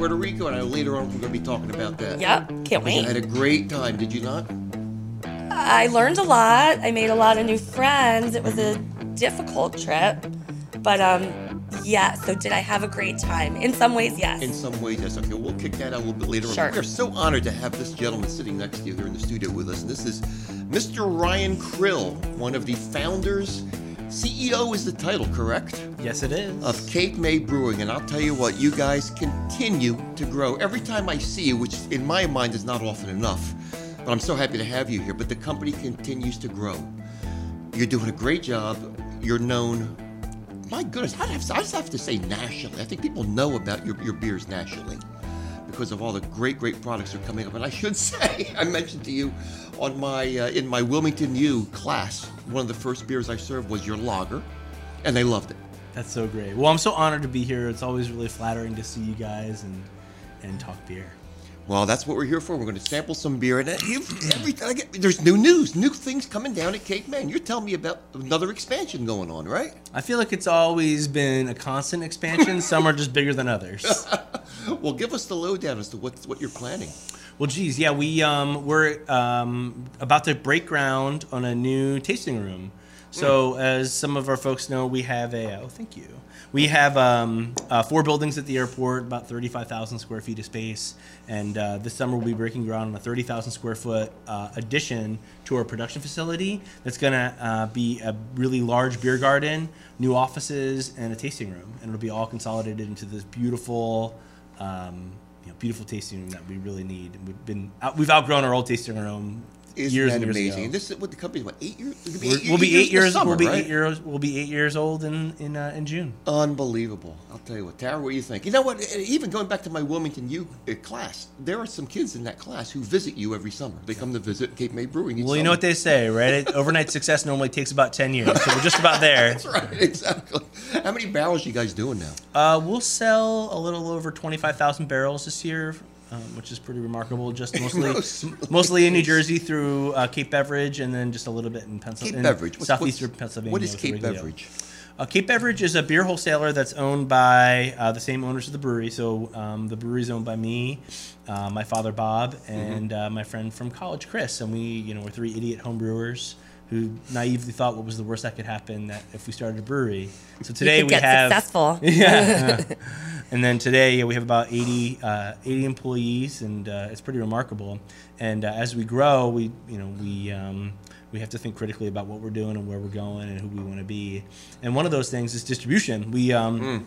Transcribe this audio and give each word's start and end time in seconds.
Puerto 0.00 0.14
Rico, 0.14 0.46
and 0.46 0.56
I 0.56 0.60
know 0.60 0.64
later 0.64 0.96
on 0.96 1.12
we're 1.12 1.18
going 1.20 1.30
to 1.34 1.38
be 1.38 1.44
talking 1.44 1.68
about 1.74 1.98
that. 1.98 2.18
Yep, 2.18 2.48
can't 2.64 2.70
You 2.70 2.80
wait. 2.80 3.04
had 3.04 3.18
a 3.18 3.20
great 3.20 3.68
time, 3.68 3.98
did 3.98 4.14
you 4.14 4.22
not? 4.22 4.50
I 5.50 5.88
learned 5.88 6.16
a 6.16 6.22
lot. 6.22 6.78
I 6.78 6.90
made 6.90 7.10
a 7.10 7.14
lot 7.14 7.36
of 7.36 7.44
new 7.44 7.58
friends. 7.58 8.34
It 8.34 8.42
was 8.42 8.58
a 8.58 8.78
difficult 9.14 9.76
trip, 9.76 10.16
but 10.78 11.02
um, 11.02 11.62
yeah. 11.84 12.14
So 12.14 12.34
did 12.34 12.50
I 12.50 12.60
have 12.60 12.82
a 12.82 12.88
great 12.88 13.18
time? 13.18 13.56
In 13.56 13.74
some 13.74 13.94
ways, 13.94 14.18
yes. 14.18 14.40
In 14.40 14.54
some 14.54 14.80
ways, 14.80 15.02
yes. 15.02 15.18
Okay, 15.18 15.34
we'll 15.34 15.52
kick 15.58 15.72
that 15.72 15.88
out 15.92 15.96
a 15.96 15.98
little 15.98 16.14
bit 16.14 16.30
later 16.30 16.48
Sure. 16.48 16.68
on. 16.70 16.74
We're 16.76 16.82
so 16.82 17.12
honored 17.12 17.42
to 17.44 17.50
have 17.50 17.72
this 17.72 17.92
gentleman 17.92 18.30
sitting 18.30 18.56
next 18.56 18.78
to 18.78 18.84
you 18.84 18.94
here 18.96 19.06
in 19.06 19.12
the 19.12 19.20
studio 19.20 19.50
with 19.50 19.68
us. 19.68 19.82
And 19.82 19.90
this 19.90 20.06
is 20.06 20.22
Mr. 20.70 21.00
Ryan 21.20 21.56
Krill, 21.56 22.14
one 22.38 22.54
of 22.54 22.64
the 22.64 22.72
founders. 22.74 23.64
CEO 24.10 24.74
is 24.74 24.84
the 24.84 24.90
title, 24.90 25.26
correct? 25.28 25.86
Yes, 26.00 26.24
it 26.24 26.32
is. 26.32 26.64
Of 26.64 26.84
Cape 26.88 27.16
May 27.16 27.38
Brewing. 27.38 27.80
And 27.80 27.92
I'll 27.92 28.04
tell 28.06 28.20
you 28.20 28.34
what, 28.34 28.58
you 28.58 28.72
guys 28.72 29.08
continue 29.10 29.96
to 30.16 30.24
grow. 30.24 30.56
Every 30.56 30.80
time 30.80 31.08
I 31.08 31.16
see 31.16 31.44
you, 31.44 31.56
which 31.56 31.76
in 31.92 32.04
my 32.04 32.26
mind 32.26 32.56
is 32.56 32.64
not 32.64 32.82
often 32.82 33.08
enough, 33.08 33.54
but 33.98 34.10
I'm 34.10 34.18
so 34.18 34.34
happy 34.34 34.58
to 34.58 34.64
have 34.64 34.90
you 34.90 35.00
here. 35.00 35.14
But 35.14 35.28
the 35.28 35.36
company 35.36 35.70
continues 35.70 36.38
to 36.38 36.48
grow. 36.48 36.74
You're 37.72 37.86
doing 37.86 38.08
a 38.08 38.12
great 38.12 38.42
job. 38.42 38.76
You're 39.22 39.38
known 39.38 39.96
my 40.70 40.82
goodness, 40.84 41.18
I 41.18 41.26
have, 41.26 41.50
I 41.50 41.60
just 41.60 41.74
have 41.74 41.90
to 41.90 41.98
say 41.98 42.18
nationally. 42.18 42.80
I 42.80 42.84
think 42.84 43.02
people 43.02 43.24
know 43.24 43.56
about 43.56 43.84
your, 43.84 44.00
your 44.02 44.12
beers 44.12 44.46
nationally 44.46 44.98
because 45.66 45.90
of 45.92 46.00
all 46.02 46.12
the 46.12 46.20
great, 46.20 46.58
great 46.58 46.80
products 46.80 47.12
that 47.12 47.22
are 47.22 47.26
coming 47.26 47.46
up. 47.46 47.54
And 47.54 47.64
I 47.64 47.70
should 47.70 47.96
say, 48.10 48.52
I 48.56 48.64
mentioned 48.64 49.04
to 49.04 49.12
you 49.12 49.32
on 49.78 49.98
my 49.98 50.24
uh, 50.36 50.48
in 50.50 50.66
my 50.66 50.82
Wilmington 50.82 51.34
U 51.34 51.64
class, 51.72 52.30
one 52.52 52.62
of 52.62 52.68
the 52.68 52.74
first 52.74 53.06
beers 53.06 53.30
I 53.30 53.36
served 53.36 53.70
was 53.70 53.86
your 53.86 53.96
lager, 53.96 54.42
and 55.04 55.16
they 55.16 55.24
loved 55.24 55.50
it. 55.50 55.56
That's 55.92 56.10
so 56.10 56.26
great. 56.26 56.56
Well, 56.56 56.70
I'm 56.70 56.78
so 56.78 56.92
honored 56.92 57.22
to 57.22 57.28
be 57.28 57.44
here. 57.44 57.68
It's 57.68 57.82
always 57.82 58.10
really 58.10 58.28
flattering 58.28 58.74
to 58.76 58.84
see 58.84 59.00
you 59.00 59.14
guys 59.14 59.64
and 59.64 59.82
and 60.42 60.58
talk 60.58 60.76
beer. 60.86 61.10
Well, 61.66 61.86
that's 61.86 62.04
what 62.04 62.16
we're 62.16 62.24
here 62.24 62.40
for. 62.40 62.56
We're 62.56 62.64
going 62.64 62.74
to 62.74 62.80
sample 62.80 63.14
some 63.14 63.38
beer, 63.38 63.60
and 63.60 63.68
every 63.68 64.54
I 64.64 64.72
get, 64.72 64.92
there's 64.92 65.22
new 65.22 65.36
news, 65.36 65.76
new 65.76 65.90
things 65.90 66.26
coming 66.26 66.52
down 66.52 66.74
at 66.74 66.84
Cape 66.84 67.06
May. 67.06 67.24
You're 67.24 67.38
telling 67.38 67.64
me 67.64 67.74
about 67.74 68.00
another 68.14 68.50
expansion 68.50 69.06
going 69.06 69.30
on, 69.30 69.46
right? 69.46 69.72
I 69.94 70.00
feel 70.00 70.18
like 70.18 70.32
it's 70.32 70.48
always 70.48 71.06
been 71.06 71.48
a 71.48 71.54
constant 71.54 72.02
expansion. 72.02 72.60
Some 72.60 72.86
are 72.86 72.92
just 72.92 73.12
bigger 73.12 73.34
than 73.34 73.46
others. 73.46 73.84
Well, 74.80 74.92
give 74.92 75.12
us 75.12 75.26
the 75.26 75.36
lowdown 75.36 75.78
as 75.78 75.88
to 75.88 75.96
what 75.96 76.14
what 76.26 76.40
you're 76.40 76.50
planning. 76.50 76.90
Well, 77.38 77.46
geez, 77.46 77.78
yeah, 77.78 77.90
we 77.90 78.22
um, 78.22 78.66
we're 78.66 79.00
um, 79.08 79.86
about 80.00 80.24
to 80.24 80.34
break 80.34 80.66
ground 80.66 81.24
on 81.32 81.44
a 81.44 81.54
new 81.54 82.00
tasting 82.00 82.38
room. 82.42 82.72
So, 83.12 83.56
as 83.56 83.92
some 83.92 84.16
of 84.16 84.28
our 84.28 84.36
folks 84.36 84.70
know, 84.70 84.86
we 84.86 85.02
have 85.02 85.34
a 85.34 85.60
oh, 85.62 85.68
thank 85.68 85.96
you. 85.96 86.06
We 86.52 86.66
have 86.68 86.96
um, 86.96 87.54
uh, 87.68 87.82
four 87.82 88.02
buildings 88.02 88.38
at 88.38 88.46
the 88.46 88.58
airport, 88.58 89.02
about 89.02 89.28
thirty-five 89.28 89.68
thousand 89.68 89.98
square 89.98 90.20
feet 90.20 90.38
of 90.38 90.44
space, 90.44 90.94
and 91.28 91.56
uh, 91.58 91.78
this 91.78 91.94
summer 91.94 92.16
we'll 92.16 92.26
be 92.26 92.34
breaking 92.34 92.66
ground 92.66 92.90
on 92.90 92.94
a 92.94 93.00
thirty 93.00 93.22
thousand 93.22 93.52
square 93.52 93.74
foot 93.74 94.12
uh, 94.28 94.50
addition 94.56 95.18
to 95.46 95.56
our 95.56 95.64
production 95.64 96.00
facility. 96.00 96.60
That's 96.84 96.98
going 96.98 97.12
to 97.12 97.34
uh, 97.40 97.66
be 97.66 98.00
a 98.00 98.16
really 98.34 98.60
large 98.60 99.00
beer 99.00 99.18
garden, 99.18 99.68
new 99.98 100.14
offices, 100.14 100.92
and 100.96 101.12
a 101.12 101.16
tasting 101.16 101.50
room, 101.50 101.72
and 101.82 101.88
it'll 101.90 102.00
be 102.00 102.10
all 102.10 102.26
consolidated 102.26 102.80
into 102.80 103.06
this 103.06 103.24
beautiful. 103.24 104.18
Um, 104.60 105.12
you 105.42 105.48
know, 105.48 105.54
beautiful 105.58 105.86
tasting 105.86 106.20
room 106.20 106.30
that 106.30 106.46
we 106.46 106.58
really 106.58 106.84
need. 106.84 107.18
We've 107.26 107.46
been 107.46 107.72
out, 107.80 107.96
we've 107.96 108.10
outgrown 108.10 108.44
our 108.44 108.54
old 108.54 108.66
tasting 108.66 108.98
room 108.98 109.42
Isn't 109.76 109.94
years 109.96 110.10
that 110.10 110.16
and 110.16 110.24
years 110.24 110.36
amazing? 110.36 110.52
ago. 110.54 110.64
And 110.64 110.72
this 110.74 110.90
is 110.90 110.96
what 110.98 111.10
the 111.10 111.16
company's 111.16 111.44
what 111.44 111.54
eight 111.60 111.78
years? 111.78 111.94
It'll 112.06 112.20
We're- 112.28 112.48
we'll 112.48 112.58
be 112.58 112.76
eight 112.76 112.84
this 112.84 112.92
years. 112.92 113.12
summer, 113.12 113.28
we'll 113.30 113.38
be 113.38 113.46
right? 113.46 113.58
eight 113.58 113.66
years. 113.66 114.00
We'll 114.00 114.18
be 114.18 114.38
eight 114.38 114.48
years 114.48 114.76
old 114.76 115.04
in 115.04 115.34
in 115.38 115.56
uh, 115.56 115.72
in 115.76 115.86
June. 115.86 116.12
Unbelievable. 116.26 117.16
I'll 117.30 117.38
tell 117.38 117.56
you 117.56 117.64
what, 117.64 117.78
Tara, 117.78 117.98
what 118.00 118.10
do 118.10 118.16
you 118.16 118.22
think? 118.22 118.44
You 118.46 118.52
know 118.52 118.62
what? 118.62 118.80
Even 118.96 119.30
going 119.30 119.46
back 119.46 119.62
to 119.62 119.70
my 119.70 119.82
Wilmington 119.82 120.28
U 120.30 120.48
uh, 120.68 120.74
class, 120.82 121.28
there 121.38 121.58
are 121.60 121.66
some 121.66 121.86
kids 121.86 122.16
in 122.16 122.24
that 122.24 122.38
class 122.38 122.70
who 122.70 122.80
visit 122.80 123.16
you 123.16 123.34
every 123.34 123.50
summer. 123.50 123.76
They 123.86 123.94
come 123.94 124.12
to 124.12 124.18
visit 124.18 124.56
Cape 124.56 124.72
May 124.72 124.86
Brewing. 124.86 125.18
each 125.18 125.24
Well, 125.24 125.36
you 125.36 125.42
know 125.42 125.50
what 125.50 125.60
they 125.60 125.74
say, 125.74 126.08
right? 126.08 126.46
Overnight 126.54 126.90
success 126.98 127.24
normally 127.24 127.48
takes 127.48 127.70
about 127.72 127.92
ten 127.92 128.12
years, 128.14 128.40
so 128.42 128.54
we're 128.54 128.62
just 128.62 128.78
about 128.78 129.00
there. 129.00 129.30
That's 129.32 129.46
right, 129.46 129.80
exactly. 129.80 130.40
How 130.82 130.92
many 130.92 131.06
barrels 131.06 131.46
you 131.46 131.52
guys 131.52 131.72
doing 131.72 131.98
now? 132.00 132.12
Uh, 132.34 132.58
we'll 132.58 132.80
sell 132.80 133.50
a 133.52 133.58
little 133.58 133.88
over 133.88 134.10
twenty 134.10 134.36
five 134.36 134.56
thousand 134.56 134.88
barrels 134.88 135.24
this 135.24 135.44
year. 135.44 135.74
Um, 136.12 136.18
which 136.36 136.50
is 136.50 136.58
pretty 136.58 136.80
remarkable. 136.80 137.30
Just 137.30 137.58
mostly, 137.60 137.92
Mostly. 137.92 138.32
mostly 138.50 138.86
in 138.86 138.92
New 138.92 139.02
Jersey 139.02 139.38
through 139.38 139.92
uh, 139.92 140.08
Cape 140.08 140.30
Beverage, 140.30 140.80
and 140.80 140.92
then 140.92 141.12
just 141.12 141.28
a 141.28 141.30
little 141.30 141.50
bit 141.50 141.62
in 141.64 141.74
Cape 141.74 141.82
Pennsylvania, 141.84 142.22
Beverage. 142.22 142.54
What's- 142.58 142.66
southeastern 142.66 143.10
what's- 143.10 143.18
Pennsylvania. 143.20 143.52
What 143.52 143.62
is 143.62 143.76
Cape 143.76 143.94
Riglio. 143.94 144.02
Beverage? 144.02 144.48
Uh, 144.98 145.06
Cape 145.06 145.26
Beverage 145.28 145.62
is 145.62 145.76
a 145.76 145.82
beer 145.84 146.02
wholesaler 146.02 146.52
that's 146.52 146.72
owned 146.74 147.08
by 147.08 147.74
uh, 147.78 147.92
the 147.92 148.00
same 148.00 148.22
owners 148.24 148.48
of 148.48 148.52
the 148.52 148.58
brewery. 148.58 148.90
So 148.90 149.30
um, 149.34 149.68
the 149.68 149.76
brewery 149.76 150.02
is 150.02 150.10
owned 150.10 150.24
by 150.24 150.34
me, 150.36 150.80
uh, 151.28 151.48
my 151.48 151.62
father 151.64 151.92
Bob, 151.92 152.34
Mm-hmm. 152.34 152.52
and 152.52 152.92
uh, 152.92 153.08
my 153.08 153.22
friend 153.22 153.54
from 153.54 153.70
college 153.70 154.08
Chris. 154.08 154.40
And 154.40 154.52
we, 154.52 154.58
you 154.58 154.94
know, 154.94 155.00
we're 155.02 155.10
three 155.10 155.30
idiot 155.34 155.60
home 155.60 155.78
brewers 155.78 156.34
who 156.70 156.90
naively 157.14 157.52
thought 157.52 157.76
what 157.76 157.84
was 157.86 157.96
the 157.96 158.02
worst 158.02 158.24
that 158.24 158.36
could 158.36 158.46
happen 158.46 158.88
that 158.88 159.02
if 159.12 159.26
we 159.26 159.32
started 159.32 159.58
a 159.58 159.62
brewery. 159.62 160.08
So 160.42 160.52
today 160.54 160.78
you 160.78 160.82
could 160.82 160.86
we 160.86 160.90
get 160.90 161.02
have 161.02 161.32
successful. 161.32 161.78
yeah. 161.82 162.62
and 163.30 163.42
then 163.44 163.58
today 163.58 163.96
yeah, 163.96 164.04
we 164.04 164.14
have 164.14 164.22
about 164.22 164.48
80, 164.52 164.98
uh, 165.02 165.34
80 165.44 165.64
employees, 165.64 166.42
and 166.42 166.68
uh, 166.68 166.88
it's 166.90 167.00
pretty 167.00 167.18
remarkable. 167.18 167.78
And 168.18 168.44
uh, 168.44 168.48
as 168.48 168.74
we 168.74 168.84
grow, 168.84 169.28
we 169.28 169.50
you 169.68 169.78
know 169.78 169.88
we 170.00 170.32
um, 170.32 170.72
we 171.12 171.20
have 171.20 171.30
to 171.30 171.38
think 171.38 171.56
critically 171.56 171.88
about 171.88 172.06
what 172.06 172.20
we're 172.20 172.30
doing 172.30 172.56
and 172.56 172.68
where 172.68 172.78
we're 172.78 172.88
going 172.88 173.28
and 173.28 173.40
who 173.40 173.48
we 173.48 173.62
want 173.62 173.78
to 173.78 173.84
be. 173.84 174.24
And 174.62 174.74
one 174.74 174.84
of 174.84 174.92
those 174.92 175.10
things 175.10 175.34
is 175.34 175.44
distribution. 175.44 176.10
We 176.10 176.32
um, 176.32 176.86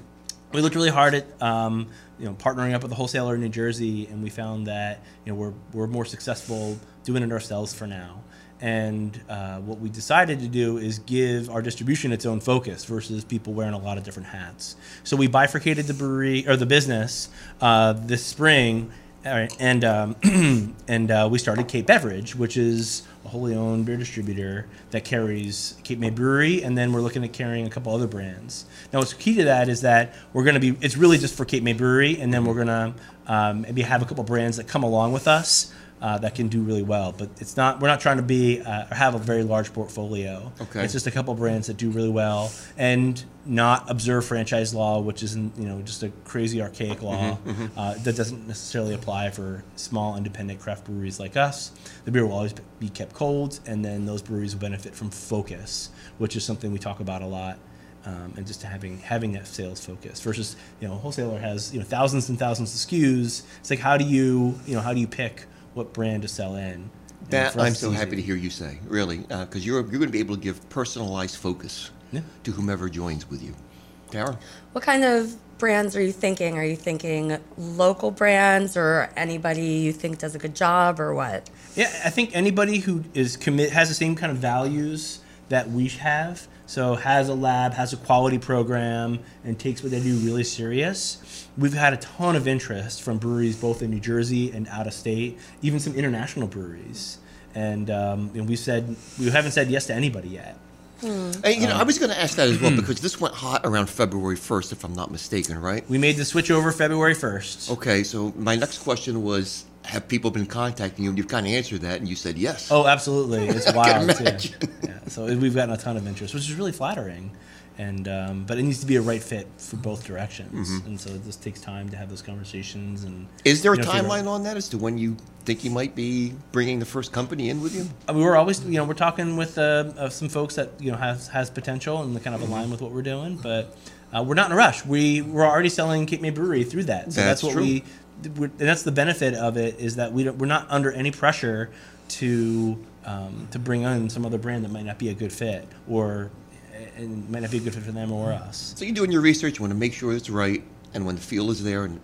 we 0.53 0.61
looked 0.61 0.75
really 0.75 0.89
hard 0.89 1.15
at 1.15 1.41
um, 1.41 1.89
you 2.19 2.25
know 2.25 2.33
partnering 2.33 2.73
up 2.73 2.83
with 2.83 2.91
a 2.91 2.95
wholesaler 2.95 3.35
in 3.35 3.41
New 3.41 3.49
Jersey, 3.49 4.07
and 4.07 4.21
we 4.23 4.29
found 4.29 4.67
that 4.67 5.01
you 5.25 5.31
know 5.31 5.37
we're 5.37 5.53
we're 5.73 5.87
more 5.87 6.05
successful 6.05 6.77
doing 7.03 7.23
it 7.23 7.31
ourselves 7.31 7.73
for 7.73 7.87
now. 7.87 8.21
And 8.63 9.19
uh, 9.27 9.57
what 9.57 9.79
we 9.79 9.89
decided 9.89 10.39
to 10.39 10.47
do 10.47 10.77
is 10.77 10.99
give 10.99 11.49
our 11.49 11.61
distribution 11.61 12.13
its 12.13 12.25
own 12.25 12.39
focus 12.39 12.85
versus 12.85 13.25
people 13.25 13.51
wearing 13.51 13.73
a 13.73 13.77
lot 13.77 13.97
of 13.97 14.05
different 14.05 14.29
hats. 14.29 14.77
So 15.03 15.17
we 15.17 15.27
bifurcated 15.27 15.85
the 15.85 15.93
brewery 15.93 16.47
or 16.47 16.55
the 16.55 16.65
business 16.65 17.27
uh, 17.59 17.91
this 17.91 18.25
spring, 18.25 18.89
and 19.25 19.83
um, 19.83 20.15
and 20.87 21.11
uh, 21.11 21.27
we 21.29 21.39
started 21.39 21.67
Cape 21.67 21.87
Beverage, 21.87 22.37
which 22.37 22.55
is 22.55 23.03
a 23.25 23.27
wholly 23.27 23.53
owned 23.53 23.85
beer 23.85 23.97
distributor 23.97 24.67
that 24.91 25.03
carries 25.03 25.75
Cape 25.83 25.99
May 25.99 26.09
Brewery, 26.09 26.63
and 26.63 26.77
then 26.77 26.93
we're 26.93 27.01
looking 27.01 27.25
at 27.25 27.33
carrying 27.33 27.67
a 27.67 27.69
couple 27.69 27.93
other 27.93 28.07
brands. 28.07 28.63
Now, 28.93 28.99
what's 28.99 29.13
key 29.13 29.35
to 29.35 29.43
that 29.43 29.67
is 29.67 29.81
that 29.81 30.15
we're 30.31 30.45
going 30.45 30.59
to 30.59 30.61
be 30.61 30.77
it's 30.79 30.95
really 30.95 31.17
just 31.17 31.35
for 31.35 31.43
Cape 31.43 31.63
May 31.63 31.73
Brewery, 31.73 32.17
and 32.21 32.33
then 32.33 32.45
we're 32.45 32.53
going 32.53 32.67
to 32.67 32.93
um, 33.27 33.63
maybe 33.63 33.81
have 33.81 34.01
a 34.01 34.05
couple 34.05 34.23
brands 34.23 34.55
that 34.55 34.69
come 34.69 34.83
along 34.83 35.11
with 35.11 35.27
us 35.27 35.73
uh, 36.03 36.17
that 36.17 36.35
can 36.35 36.49
do 36.49 36.61
really 36.61 36.83
well. 36.83 37.13
But 37.17 37.29
it's 37.39 37.55
not 37.55 37.79
we're 37.79 37.87
not 37.87 38.01
trying 38.01 38.17
to 38.17 38.23
be 38.23 38.61
uh, 38.61 38.91
or 38.91 38.95
have 38.95 39.15
a 39.15 39.19
very 39.19 39.41
large 39.43 39.71
portfolio. 39.73 40.51
Okay. 40.61 40.83
It's 40.83 40.91
just 40.91 41.07
a 41.07 41.11
couple 41.11 41.33
brands 41.33 41.67
that 41.67 41.77
do 41.77 41.89
really 41.89 42.09
well 42.09 42.51
and 42.77 43.23
not 43.45 43.89
observe 43.89 44.25
franchise 44.25 44.73
law, 44.75 44.99
which 44.99 45.23
isn't 45.23 45.57
you 45.57 45.65
know 45.65 45.81
just 45.81 46.03
a 46.03 46.09
crazy 46.25 46.61
archaic 46.61 47.01
law 47.01 47.37
Uh, 47.77 47.93
that 48.03 48.15
doesn't 48.17 48.47
necessarily 48.47 48.93
apply 48.93 49.29
for 49.31 49.63
small 49.77 50.17
independent 50.17 50.59
craft 50.59 50.83
breweries 50.85 51.19
like 51.21 51.37
us. 51.37 51.71
The 52.03 52.11
beer 52.11 52.25
will 52.25 52.33
always 52.33 52.53
be 52.79 52.89
kept 52.89 53.13
cold, 53.13 53.59
and 53.65 53.83
then 53.83 54.05
those 54.05 54.21
breweries 54.21 54.53
will 54.53 54.61
benefit 54.61 54.93
from 54.93 55.09
focus, 55.09 55.89
which 56.17 56.35
is 56.35 56.43
something 56.43 56.71
we 56.73 56.79
talk 56.79 56.99
about 56.99 57.21
a 57.21 57.27
lot. 57.27 57.57
Um, 58.05 58.33
and 58.35 58.45
just 58.45 58.61
having 58.63 58.99
having 58.99 59.31
that 59.31 59.47
sales 59.47 59.85
focus 59.85 60.19
versus 60.19 60.57
you 60.81 60.87
know 60.89 60.95
a 60.95 60.97
wholesaler 60.97 61.39
has 61.39 61.73
you 61.73 61.79
know 61.79 61.85
thousands 61.85 62.27
and 62.27 62.37
thousands 62.37 62.73
of 62.75 62.81
SKUs. 62.89 63.43
It's 63.61 63.69
like 63.69 63.79
how 63.79 63.95
do 63.95 64.03
you 64.03 64.59
you 64.67 64.75
know 64.75 64.81
how 64.81 64.93
do 64.93 64.99
you 64.99 65.07
pick 65.07 65.45
what 65.73 65.93
brand 65.93 66.21
to 66.23 66.27
sell 66.27 66.55
in? 66.55 66.63
And 66.65 66.89
That 67.29 67.57
I'm 67.57 67.67
it's 67.67 67.79
so 67.79 67.91
happy 67.91 68.15
to 68.15 68.21
hear 68.21 68.35
you 68.35 68.49
say, 68.49 68.79
really, 68.87 69.25
uh, 69.31 69.45
because 69.45 69.65
you're 69.65 69.79
you're 69.81 69.99
going 69.99 70.01
to 70.03 70.07
be 70.11 70.19
able 70.19 70.35
to 70.35 70.41
give 70.41 70.67
personalized 70.69 71.37
focus 71.37 71.91
Yeah. 72.11 72.21
to 72.43 72.51
whomever 72.51 72.89
joins 72.89 73.29
with 73.29 73.41
you. 73.41 73.53
Tara, 74.11 74.37
What 74.73 74.83
kind 74.83 75.03
of 75.03 75.35
brands 75.57 75.95
are 75.95 76.01
you 76.01 76.11
thinking? 76.11 76.57
Are 76.57 76.63
you 76.65 76.75
thinking 76.75 77.37
local 77.57 78.11
brands 78.11 78.75
or 78.77 79.09
anybody 79.15 79.65
you 79.65 79.93
think 79.93 80.19
does 80.19 80.35
a 80.35 80.39
good 80.39 80.55
job 80.55 80.99
or 80.99 81.15
what? 81.15 81.49
Yeah, 81.75 81.89
I 82.05 82.09
think 82.11 82.35
anybody 82.35 82.77
who 82.79 83.03
is 83.13 83.37
commit 83.37 83.71
has 83.71 83.89
the 83.89 83.95
same 83.95 84.15
kind 84.15 84.31
of 84.31 84.37
values 84.37 85.19
that 85.49 85.69
we 85.71 85.87
have. 85.87 86.47
So 86.65 86.95
has 86.95 87.29
a 87.29 87.33
lab, 87.33 87.73
has 87.73 87.93
a 87.93 87.97
quality 87.97 88.37
program, 88.37 89.19
and 89.43 89.59
takes 89.59 89.83
what 89.83 89.91
they 89.91 89.99
do 89.99 90.15
really 90.17 90.43
serious. 90.43 91.47
We've 91.57 91.73
had 91.73 91.93
a 91.93 91.97
ton 91.97 92.35
of 92.35 92.47
interest 92.47 93.01
from 93.01 93.17
breweries 93.17 93.55
both 93.57 93.81
in 93.81 93.91
New 93.91 93.99
Jersey 93.99 94.51
and 94.51 94.67
out 94.69 94.87
of 94.87 94.93
state, 94.93 95.37
even 95.61 95.79
some 95.79 95.93
international 95.95 96.47
breweries. 96.47 97.19
And, 97.55 97.91
um, 97.91 98.31
and 98.33 98.47
we 98.47 98.55
said 98.55 98.95
we 99.19 99.29
haven't 99.29 99.51
said 99.51 99.69
yes 99.69 99.85
to 99.87 99.93
anybody 99.93 100.29
yet. 100.29 100.57
and, 101.43 101.61
you 101.61 101.67
know, 101.67 101.75
I 101.75 101.83
was 101.83 101.99
going 101.99 102.11
to 102.11 102.19
ask 102.19 102.37
that 102.37 102.47
as 102.47 102.61
well 102.61 102.73
because 102.75 103.01
this 103.01 103.19
went 103.19 103.33
hot 103.35 103.61
around 103.65 103.89
February 103.89 104.37
1st, 104.37 104.71
if 104.71 104.83
I'm 104.85 104.93
not 104.93 105.11
mistaken, 105.11 105.59
right? 105.59 105.87
We 105.89 105.97
made 105.97 106.15
the 106.15 106.23
switch 106.23 106.49
over 106.49 106.71
February 106.71 107.13
first. 107.13 107.69
Okay, 107.71 108.03
so 108.03 108.31
my 108.37 108.55
next 108.55 108.79
question 108.79 109.21
was, 109.21 109.65
have 109.85 110.07
people 110.07 110.31
been 110.31 110.45
contacting 110.45 111.03
you? 111.03 111.09
And 111.11 111.17
you've 111.17 111.27
kind 111.27 111.45
of 111.45 111.51
answered 111.53 111.81
that, 111.81 111.99
and 111.99 112.07
you 112.07 112.15
said 112.15 112.37
yes. 112.37 112.69
Oh, 112.71 112.87
absolutely. 112.87 113.47
It's 113.55 113.71
wild 113.73 114.09
too. 114.15 114.67
Yeah, 114.83 114.99
so 115.07 115.25
we've 115.25 115.53
gotten 115.55 115.73
a 115.73 115.77
ton 115.77 115.97
of 115.97 116.07
interest, 116.07 116.33
which 116.33 116.43
is 116.49 116.55
really 116.55 116.71
flattering. 116.71 117.31
and 117.79 118.07
um, 118.07 118.43
but 118.45 118.57
it 118.59 118.63
needs 118.63 118.79
to 118.81 118.85
be 118.85 118.97
a 118.97 119.01
right 119.01 119.21
fit 119.23 119.47
for 119.57 119.77
both 119.77 120.05
directions, 120.05 120.69
Mm-hmm. 120.69 120.87
and 120.87 121.01
so 121.01 121.09
it 121.09 121.23
just 121.25 121.41
takes 121.41 121.59
time 121.59 121.89
to 121.89 121.97
have 121.97 122.07
those 122.09 122.21
conversations. 122.21 123.03
And 123.03 123.27
Is 123.45 123.61
there 123.63 123.73
a 123.73 123.77
you 123.77 123.83
know, 123.83 123.89
timeline 123.89 124.27
on 124.27 124.43
that 124.43 124.57
as 124.57 124.69
to 124.69 124.77
when 124.77 124.97
you 124.97 125.17
think 125.45 125.63
you 125.65 125.71
might 125.71 125.95
be 125.95 126.33
bringing 126.51 126.77
the 126.79 126.85
first 126.85 127.11
company 127.11 127.49
in 127.49 127.61
with 127.61 127.75
you? 127.75 127.85
Uh, 128.07 128.13
we're 128.13 128.35
always, 128.35 128.63
you 128.63 128.77
know, 128.77 128.85
we're 128.85 128.93
talking 128.93 129.35
with 129.37 129.57
uh, 129.57 129.91
uh, 129.97 130.07
some 130.09 130.29
folks 130.29 130.53
that 130.55 130.69
you 130.79 130.91
know 130.91 130.97
has 130.97 131.27
has 131.29 131.49
potential 131.49 132.01
and 132.03 132.13
kind 132.23 132.35
of 132.35 132.41
Mm-hmm. 132.41 132.51
align 132.53 132.69
with 132.69 132.81
what 132.81 132.91
we're 132.91 133.01
doing, 133.15 133.37
but 133.37 133.75
uh, 134.13 134.21
we're 134.21 134.35
not 134.35 134.45
in 134.45 134.51
a 134.51 134.55
rush. 134.55 134.85
We 134.85 135.21
we're 135.23 135.43
already 135.45 135.69
selling 135.69 136.05
Cape 136.05 136.21
May 136.21 136.29
Brewery 136.29 136.63
through 136.63 136.83
that, 136.93 137.11
so 137.11 137.21
that's, 137.21 137.41
That's 137.41 137.43
what 137.43 137.53
true. 137.53 137.63
we. 137.63 137.83
And 138.25 138.51
that's 138.57 138.83
the 138.83 138.91
benefit 138.91 139.33
of 139.33 139.57
it 139.57 139.79
is 139.79 139.95
that 139.97 140.13
we 140.13 140.29
we're 140.29 140.45
not 140.45 140.67
under 140.69 140.91
any 140.91 141.11
pressure 141.11 141.69
to 142.09 142.77
um, 143.05 143.47
to 143.51 143.59
bring 143.59 143.85
on 143.85 144.09
some 144.09 144.25
other 144.25 144.37
brand 144.37 144.63
that 144.63 144.71
might 144.71 144.85
not 144.85 144.97
be 144.97 145.09
a 145.09 145.13
good 145.13 145.33
fit 145.33 145.67
or 145.87 146.31
and 146.95 147.29
might 147.29 147.41
not 147.41 147.51
be 147.51 147.57
a 147.57 147.59
good 147.59 147.73
fit 147.73 147.83
for 147.83 147.91
them 147.91 148.11
or 148.11 148.31
us. 148.31 148.73
So 148.75 148.85
you're 148.85 148.95
doing 148.95 149.11
your 149.11 149.21
research, 149.21 149.57
you 149.57 149.63
want 149.63 149.73
to 149.73 149.79
make 149.79 149.93
sure 149.93 150.13
it's 150.13 150.29
right, 150.29 150.63
and 150.93 151.05
when 151.05 151.15
the 151.15 151.21
feel 151.21 151.51
is 151.51 151.63
there 151.63 151.85
and 151.85 151.99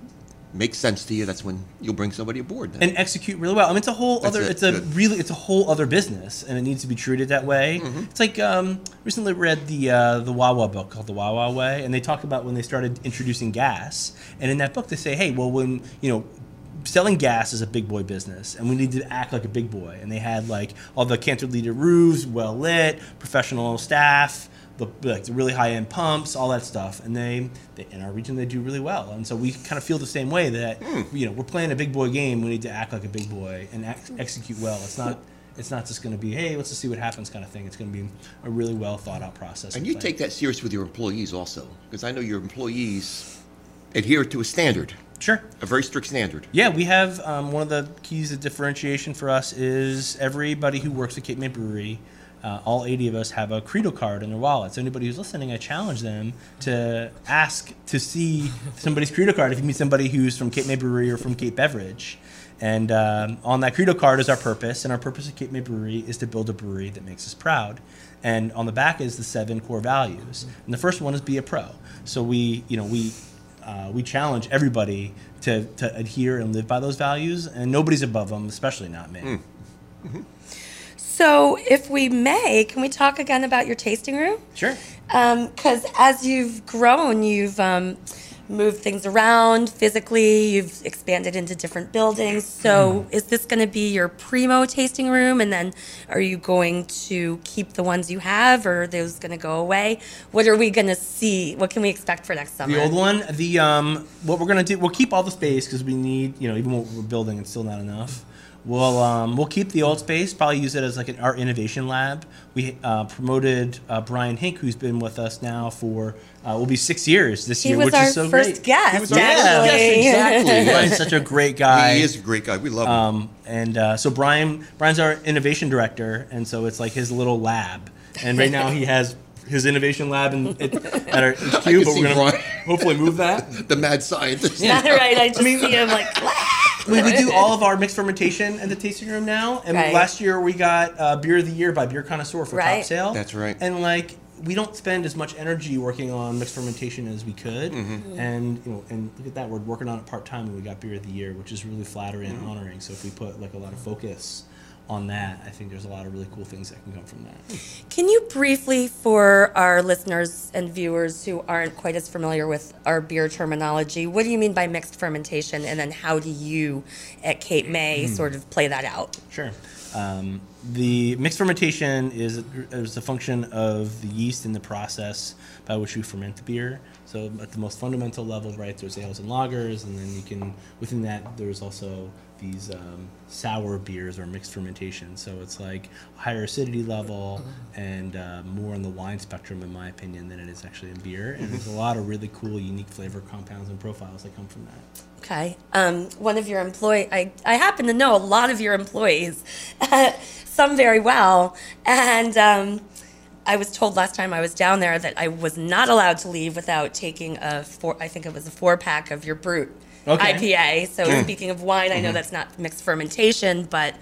makes 0.53 0.77
sense 0.77 1.05
to 1.05 1.13
you, 1.13 1.25
that's 1.25 1.43
when 1.43 1.63
you'll 1.79 1.93
bring 1.93 2.11
somebody 2.11 2.39
aboard. 2.39 2.73
Then. 2.73 2.89
and 2.89 2.97
execute 2.97 3.37
really 3.39 3.53
well. 3.53 3.67
I 3.67 3.69
mean, 3.69 3.77
it's 3.77 3.87
a 3.87 3.93
whole 3.93 4.19
That's 4.19 4.35
other. 4.35 4.45
it, 4.45 4.51
It's 4.51 4.63
a 4.63 4.71
good. 4.71 4.95
really, 4.95 5.17
it's 5.17 5.29
a 5.29 5.35
whole 5.35 5.69
other 5.69 5.85
business, 5.85 6.43
and 6.43 6.57
it 6.57 6.61
needs 6.63 6.81
to 6.81 6.87
be 6.87 6.95
treated 6.95 7.29
that 7.29 7.45
way. 7.45 7.79
Mm-hmm. 7.83 7.99
It's 8.05 8.19
like 8.19 8.39
um, 8.39 8.81
recently 9.03 9.33
read 9.33 9.67
the 9.67 9.91
uh, 9.91 10.19
the 10.19 10.33
Wawa 10.33 10.67
book 10.67 10.89
called 10.89 11.07
The 11.07 11.13
Wawa 11.13 11.51
Way, 11.51 11.83
and 11.83 11.93
they 11.93 11.99
talk 11.99 12.23
about 12.23 12.45
when 12.45 12.55
they 12.55 12.63
started 12.63 12.99
introducing 13.03 13.51
gas, 13.51 14.13
and 14.39 14.49
in 14.49 14.57
that 14.57 14.73
book 14.73 14.87
they 14.87 14.95
say, 14.95 15.15
hey, 15.15 15.31
well, 15.31 15.51
when 15.51 15.81
you 16.01 16.09
know. 16.11 16.25
Selling 16.85 17.17
gas 17.17 17.51
is 17.51 17.61
a 17.61 17.67
big 17.67 17.89
boy 17.89 18.03
business, 18.03 18.55
and 18.55 18.69
we 18.69 18.75
need 18.75 18.93
to 18.93 19.03
act 19.11 19.33
like 19.33 19.43
a 19.43 19.49
big 19.49 19.69
boy. 19.69 19.99
And 20.01 20.09
they 20.09 20.17
had 20.17 20.47
like 20.47 20.71
all 20.95 21.03
the 21.03 21.17
cantilever 21.17 21.73
roofs, 21.73 22.25
well 22.25 22.57
lit, 22.57 22.99
professional 23.19 23.77
staff, 23.77 24.49
the 24.79 24.87
like 25.07 25.25
the 25.25 25.33
really 25.33 25.53
high 25.53 25.71
end 25.71 25.89
pumps, 25.89 26.35
all 26.35 26.49
that 26.49 26.63
stuff. 26.63 27.03
And 27.05 27.15
they, 27.15 27.49
they 27.75 27.85
in 27.91 28.01
our 28.01 28.11
region 28.11 28.35
they 28.35 28.45
do 28.45 28.61
really 28.61 28.79
well. 28.79 29.11
And 29.11 29.25
so 29.25 29.35
we 29.35 29.51
kind 29.51 29.77
of 29.77 29.83
feel 29.83 29.99
the 29.99 30.07
same 30.07 30.29
way 30.29 30.49
that 30.49 30.81
you 31.13 31.25
know 31.25 31.31
we're 31.31 31.43
playing 31.43 31.71
a 31.71 31.75
big 31.75 31.93
boy 31.93 32.09
game. 32.09 32.41
We 32.41 32.49
need 32.49 32.63
to 32.63 32.71
act 32.71 32.93
like 32.93 33.05
a 33.05 33.09
big 33.09 33.29
boy 33.29 33.67
and 33.71 33.85
ex- 33.85 34.11
execute 34.17 34.59
well. 34.59 34.79
It's 34.83 34.97
not 34.97 35.19
it's 35.57 35.71
not 35.71 35.85
just 35.85 36.01
going 36.01 36.15
to 36.15 36.21
be 36.21 36.31
hey 36.31 36.55
let's 36.55 36.69
just 36.69 36.81
see 36.81 36.87
what 36.87 36.97
happens 36.97 37.29
kind 37.29 37.45
of 37.45 37.51
thing. 37.51 37.67
It's 37.67 37.75
going 37.75 37.91
to 37.91 37.97
be 37.97 38.09
a 38.43 38.49
really 38.49 38.73
well 38.73 38.97
thought 38.97 39.21
out 39.21 39.35
process. 39.35 39.75
And 39.75 39.85
you 39.85 39.93
take 39.93 40.17
that 40.17 40.31
serious 40.31 40.63
with 40.63 40.73
your 40.73 40.83
employees 40.83 41.33
also, 41.33 41.67
because 41.89 42.03
I 42.03 42.11
know 42.11 42.21
your 42.21 42.39
employees 42.39 43.39
adhere 43.95 44.23
to 44.23 44.39
a 44.39 44.43
standard, 44.43 44.93
sure. 45.19 45.43
a 45.61 45.65
very 45.65 45.83
strict 45.83 46.07
standard. 46.07 46.47
Yeah, 46.51 46.69
we 46.69 46.83
have 46.85 47.19
um, 47.21 47.51
one 47.51 47.63
of 47.63 47.69
the 47.69 47.89
keys 48.01 48.31
of 48.31 48.39
differentiation 48.39 49.13
for 49.13 49.29
us 49.29 49.53
is 49.53 50.15
everybody 50.17 50.79
who 50.79 50.91
works 50.91 51.17
at 51.17 51.23
Cape 51.23 51.37
May 51.37 51.47
Brewery. 51.47 51.99
Uh, 52.43 52.61
all 52.63 52.85
80 52.85 53.09
of 53.09 53.15
us 53.15 53.31
have 53.31 53.51
a 53.51 53.59
Credo 53.61 53.91
card 53.91 54.23
in 54.23 54.29
their 54.29 54.39
wallets. 54.39 54.77
Anybody 54.77 55.07
who's 55.07 55.17
listening, 55.17 55.51
I 55.51 55.57
challenge 55.57 56.01
them 56.01 56.33
to 56.61 57.11
ask 57.27 57.73
to 57.87 57.99
see 57.99 58.49
somebody's 58.77 59.11
Credo 59.11 59.33
card 59.33 59.51
if 59.51 59.59
you 59.59 59.65
meet 59.65 59.75
somebody 59.75 60.07
who's 60.07 60.37
from 60.37 60.49
Cape 60.49 60.65
May 60.65 60.75
Brewery 60.75 61.11
or 61.11 61.17
from 61.17 61.35
Cape 61.35 61.55
Beverage. 61.55 62.17
And 62.61 62.91
um, 62.91 63.37
on 63.43 63.61
that 63.61 63.73
Credo 63.75 63.93
card 63.93 64.19
is 64.19 64.29
our 64.29 64.37
purpose, 64.37 64.83
and 64.85 64.91
our 64.91 64.97
purpose 64.97 65.27
at 65.29 65.35
Cape 65.35 65.51
May 65.51 65.61
Brewery 65.61 66.03
is 66.07 66.17
to 66.17 66.27
build 66.27 66.49
a 66.49 66.53
brewery 66.53 66.89
that 66.89 67.05
makes 67.05 67.25
us 67.25 67.33
proud. 67.33 67.79
And 68.23 68.51
on 68.51 68.65
the 68.65 68.73
back 68.73 68.99
is 68.99 69.15
the 69.17 69.23
seven 69.23 69.61
core 69.61 69.79
values. 69.79 70.45
And 70.65 70.73
the 70.73 70.77
first 70.77 70.99
one 70.99 71.13
is 71.13 71.21
be 71.21 71.37
a 71.37 71.41
pro. 71.41 71.67
So 72.03 72.21
we, 72.21 72.63
you 72.67 72.75
know, 72.77 72.83
we 72.85 73.13
uh, 73.63 73.91
we 73.93 74.01
challenge 74.01 74.47
everybody 74.51 75.13
to, 75.41 75.65
to 75.75 75.95
adhere 75.95 76.39
and 76.39 76.53
live 76.53 76.67
by 76.67 76.79
those 76.79 76.95
values, 76.95 77.45
and 77.45 77.71
nobody's 77.71 78.01
above 78.01 78.29
them, 78.29 78.47
especially 78.47 78.89
not 78.89 79.11
me. 79.11 79.39
So, 81.19 81.57
if 81.57 81.89
we 81.89 82.07
may, 82.07 82.63
can 82.63 82.81
we 82.81 82.87
talk 82.87 83.19
again 83.19 83.43
about 83.43 83.67
your 83.67 83.75
tasting 83.75 84.15
room? 84.15 84.39
Sure. 84.55 84.77
Because 85.07 85.85
as 85.97 86.25
you've 86.25 86.65
grown, 86.65 87.23
you've 87.23 87.59
um, 87.59 87.97
moved 88.47 88.77
things 88.77 89.05
around 89.05 89.69
physically, 89.69 90.47
you've 90.47 90.81
expanded 90.85 91.35
into 91.35 91.55
different 91.55 91.91
buildings. 91.91 92.45
So, 92.45 93.05
is 93.11 93.23
this 93.23 93.43
going 93.45 93.59
to 93.59 93.67
be 93.67 93.89
your 93.89 94.07
primo 94.07 94.63
tasting 94.63 95.09
room? 95.09 95.41
And 95.41 95.51
then 95.51 95.73
are 96.07 96.21
you 96.21 96.37
going 96.37 96.85
to 97.09 97.37
keep 97.43 97.73
the 97.73 97.83
ones 97.83 98.09
you 98.09 98.19
have, 98.19 98.65
or 98.65 98.83
are 98.83 98.87
those 98.87 99.19
going 99.19 99.31
to 99.31 99.37
go 99.37 99.59
away? 99.59 99.99
What 100.31 100.47
are 100.47 100.55
we 100.55 100.69
going 100.69 100.87
to 100.87 100.95
see? 100.95 101.53
What 101.57 101.69
can 101.69 101.81
we 101.81 101.89
expect 101.89 102.25
for 102.25 102.33
next 102.33 102.55
summer? 102.55 102.77
The 102.77 102.83
old 102.83 102.93
one, 102.93 103.25
the 103.31 103.59
um, 103.59 104.07
what 104.23 104.39
we're 104.39 104.47
gonna 104.47 104.63
do, 104.63 104.79
we'll 104.79 104.89
keep 104.89 105.11
all 105.11 105.23
the 105.23 105.31
space 105.31 105.65
because 105.65 105.83
we 105.83 105.95
need, 105.95 106.39
you 106.39 106.47
know, 106.47 106.55
even 106.55 106.71
what 106.71 106.85
we're 106.85 107.01
building, 107.01 107.39
it's 107.39 107.49
still 107.49 107.65
not 107.65 107.81
enough. 107.81 108.23
We'll 108.69 108.99
um, 108.99 109.35
we'll 109.35 109.47
keep 109.47 109.69
the 109.71 109.81
old 109.81 109.99
space, 109.99 110.31
probably 110.31 110.59
use 110.59 110.75
it 110.75 110.83
as 110.83 110.95
like 110.95 111.07
an 111.07 111.19
art 111.19 111.39
innovation 111.39 111.87
lab. 111.87 112.23
We 112.53 112.77
uh, 112.83 113.05
promoted 113.05 113.79
uh, 113.89 114.01
Brian 114.01 114.37
Hink, 114.37 114.59
who's 114.59 114.75
been 114.75 114.99
with 114.99 115.17
us 115.17 115.41
now 115.41 115.71
for 115.71 116.13
uh, 116.45 116.49
will 116.55 116.67
be 116.67 116.75
six 116.75 117.07
years 117.07 117.47
this 117.47 117.63
He 117.63 117.69
year, 117.69 117.79
which 117.79 117.95
is 117.95 118.13
so 118.13 118.29
first 118.29 118.51
great. 118.53 118.63
guest, 118.63 118.93
He 118.93 118.99
was 119.01 119.11
our 119.11 119.17
Yeah, 119.19 119.61
first 119.61 119.65
guest, 119.65 119.73
actually. 119.73 119.97
exactly. 120.05 120.65
Brian's 120.71 120.97
such 120.97 121.13
a 121.13 121.19
great 121.19 121.57
guy. 121.57 121.95
He 121.95 122.01
is 122.03 122.15
a 122.15 122.19
great 122.21 122.45
guy. 122.45 122.57
We 122.57 122.69
love 122.69 122.85
him. 122.87 122.93
Um, 122.93 123.29
and 123.47 123.75
uh, 123.77 123.97
so 123.97 124.11
Brian, 124.11 124.67
Brian's 124.77 124.99
our 124.99 125.13
innovation 125.25 125.69
director, 125.69 126.27
and 126.29 126.47
so 126.47 126.65
it's 126.67 126.79
like 126.79 126.91
his 126.91 127.11
little 127.11 127.39
lab. 127.41 127.89
And 128.23 128.37
right 128.37 128.51
now 128.51 128.69
he 128.69 128.85
has 128.85 129.15
his 129.47 129.65
innovation 129.65 130.11
lab 130.11 130.33
in, 130.35 130.55
it, 130.59 130.75
at 130.75 131.23
our 131.23 131.31
HQ, 131.33 131.63
but 131.63 131.63
we're 131.87 132.03
gonna 132.03 132.13
Brian. 132.13 132.41
hopefully 132.67 132.95
move 132.97 133.17
that. 133.17 133.51
the 133.67 133.75
mad 133.75 134.03
scientist. 134.03 134.61
Yeah. 134.61 134.87
right. 134.95 135.17
I 135.17 135.29
just 135.29 135.39
see 135.41 135.57
him 135.71 135.87
like. 135.87 136.07
We, 136.87 137.01
we 137.03 137.11
do 137.13 137.31
all 137.35 137.53
of 137.53 137.63
our 137.63 137.77
mixed 137.77 137.95
fermentation 137.95 138.59
in 138.59 138.69
the 138.69 138.75
tasting 138.75 139.09
room 139.09 139.25
now. 139.25 139.61
And 139.65 139.75
Right. 139.75 139.93
last 139.93 140.21
year 140.21 140.39
we 140.39 140.53
got 140.53 140.99
uh, 140.99 141.15
beer 141.17 141.37
of 141.37 141.45
the 141.45 141.51
year 141.51 141.71
by 141.71 141.85
Beer 141.85 142.03
Connoisseur 142.03 142.45
for 142.45 142.55
Right. 142.57 142.77
Topsail. 142.77 143.13
That's 143.13 143.33
right. 143.33 143.57
And 143.59 143.81
like 143.81 144.15
we 144.45 144.55
don't 144.55 144.73
spend 144.73 145.05
as 145.05 145.17
much 145.17 145.35
energy 145.37 145.77
working 145.77 146.11
on 146.11 146.39
mixed 146.39 146.55
fermentation 146.55 147.07
as 147.09 147.25
we 147.25 147.33
could. 147.33 147.73
Mm-hmm. 147.73 148.17
And 148.19 148.65
you 148.65 148.71
know, 148.71 148.85
and 148.89 149.11
look 149.17 149.27
at 149.27 149.35
that, 149.35 149.49
we're 149.49 149.59
working 149.59 149.89
on 149.89 149.99
it 149.99 150.05
part 150.05 150.25
time, 150.25 150.45
and 150.45 150.55
we 150.55 150.61
got 150.61 150.79
beer 150.79 150.93
of 150.95 151.03
the 151.05 151.11
year, 151.11 151.33
which 151.33 151.51
is 151.51 151.65
really 151.65 151.83
flattering 151.83 152.31
Mm-hmm. 152.31 152.47
and 152.47 152.57
honoring. 152.57 152.79
So 152.79 152.93
if 152.93 153.03
we 153.03 153.09
put 153.09 153.41
like 153.41 153.53
a 153.53 153.57
lot 153.57 153.73
of 153.73 153.79
focus 153.79 154.43
on 154.89 155.05
that, 155.07 155.39
I 155.45 155.49
think 155.49 155.69
there's 155.69 155.85
a 155.85 155.89
lot 155.89 156.07
of 156.07 156.13
really 156.13 156.27
cool 156.33 156.43
things 156.45 156.71
that 156.71 156.83
can 156.83 156.93
come 156.93 157.03
from 157.03 157.23
that. 157.25 157.59
Can 157.91 158.09
you 158.09 158.21
briefly, 158.33 158.87
for 158.87 159.51
our 159.55 159.83
listeners 159.83 160.51
and 160.53 160.69
viewers 160.71 161.23
who 161.23 161.43
aren't 161.47 161.77
quite 161.77 161.95
as 161.95 162.09
familiar 162.09 162.47
with 162.47 162.73
our 162.87 162.99
beer 162.99 163.29
terminology, 163.29 164.07
what 164.07 164.23
do 164.23 164.29
you 164.29 164.37
mean 164.39 164.53
by 164.53 164.65
mixed 164.65 164.99
fermentation, 164.99 165.63
and 165.63 165.79
then 165.79 165.91
how 165.91 166.17
do 166.19 166.29
you 166.29 166.83
at 167.23 167.39
Cape 167.39 167.67
May 167.67 168.07
Hmm. 168.07 168.13
sort 168.13 168.33
of 168.33 168.49
play 168.49 168.67
that 168.67 168.83
out? 168.83 169.17
Sure. 169.29 169.51
Um, 169.95 170.41
the 170.71 171.15
mixed 171.15 171.37
fermentation 171.37 172.11
is, 172.11 172.43
is 172.71 172.97
a 172.97 173.01
function 173.01 173.45
of 173.45 174.01
the 174.01 174.07
yeast 174.07 174.45
in 174.45 174.53
the 174.53 174.59
process 174.59 175.35
by 175.65 175.77
which 175.77 175.95
we 175.95 176.01
ferment 176.01 176.35
the 176.35 176.43
beer. 176.43 176.79
So 177.05 177.31
at 177.41 177.51
the 177.51 177.59
most 177.59 177.79
fundamental 177.79 178.25
level, 178.25 178.51
right, 178.53 178.77
there's 178.77 178.97
ales 178.97 179.19
and 179.19 179.27
lagers, 179.29 179.85
and 179.85 179.97
then 179.97 180.13
you 180.15 180.21
can 180.21 180.53
within 180.79 181.01
that 181.03 181.37
there's 181.37 181.61
also 181.61 182.11
these 182.39 182.71
um, 182.71 183.07
sour 183.27 183.77
beers 183.77 184.19
or 184.19 184.25
mixed 184.25 184.53
fermentation. 184.53 185.17
So 185.17 185.39
it's 185.41 185.59
like 185.59 185.89
a 186.17 186.19
higher 186.19 186.43
acidity 186.43 186.83
level 186.83 187.41
and 187.75 188.15
uh, 188.15 188.43
more 188.43 188.75
on 188.75 188.81
the 188.81 188.89
wine 188.89 189.19
spectrum, 189.19 189.61
in 189.61 189.73
my 189.73 189.89
opinion, 189.89 190.29
than 190.29 190.39
it 190.39 190.47
is 190.49 190.63
actually 190.63 190.91
in 190.91 190.99
beer. 190.99 191.33
And 191.33 191.49
there's 191.49 191.67
a 191.67 191.71
lot 191.71 191.97
of 191.97 192.07
really 192.07 192.29
cool, 192.33 192.59
unique 192.59 192.87
flavor 192.87 193.21
compounds 193.21 193.69
and 193.69 193.79
profiles 193.79 194.23
that 194.23 194.35
come 194.35 194.47
from 194.47 194.65
that. 194.65 195.03
Okay. 195.19 195.57
Um, 195.73 196.05
one 196.17 196.37
of 196.37 196.47
your 196.47 196.61
employee, 196.61 197.07
I, 197.11 197.31
I 197.45 197.55
happen 197.55 197.87
to 197.87 197.93
know 197.93 198.15
a 198.15 198.17
lot 198.17 198.49
of 198.49 198.61
your 198.61 198.73
employees, 198.73 199.43
some 200.45 200.77
very 200.77 200.99
well, 200.99 201.55
and 201.85 202.37
um, 202.37 202.81
I 203.45 203.57
was 203.57 203.71
told 203.71 203.95
last 203.95 204.15
time 204.15 204.33
I 204.33 204.41
was 204.41 204.53
down 204.53 204.79
there 204.79 204.97
that 204.97 205.15
I 205.17 205.27
was 205.27 205.57
not 205.57 205.89
allowed 205.89 206.19
to 206.19 206.29
leave 206.29 206.55
without 206.55 206.93
taking 206.93 207.37
a 207.41 207.63
four. 207.63 207.97
I 207.99 208.07
think 208.07 208.25
it 208.25 208.33
was 208.33 208.47
a 208.47 208.51
four 208.51 208.77
pack 208.77 209.11
of 209.11 209.25
your 209.25 209.35
brut 209.35 209.69
Okay. 210.07 210.33
IPA. 210.33 210.87
So 210.87 211.21
speaking 211.23 211.49
of 211.49 211.61
wine, 211.61 211.91
I 211.91 211.99
know 211.99 212.11
that's 212.11 212.31
not 212.31 212.57
mixed 212.57 212.83
fermentation, 212.83 213.63
but 213.65 213.95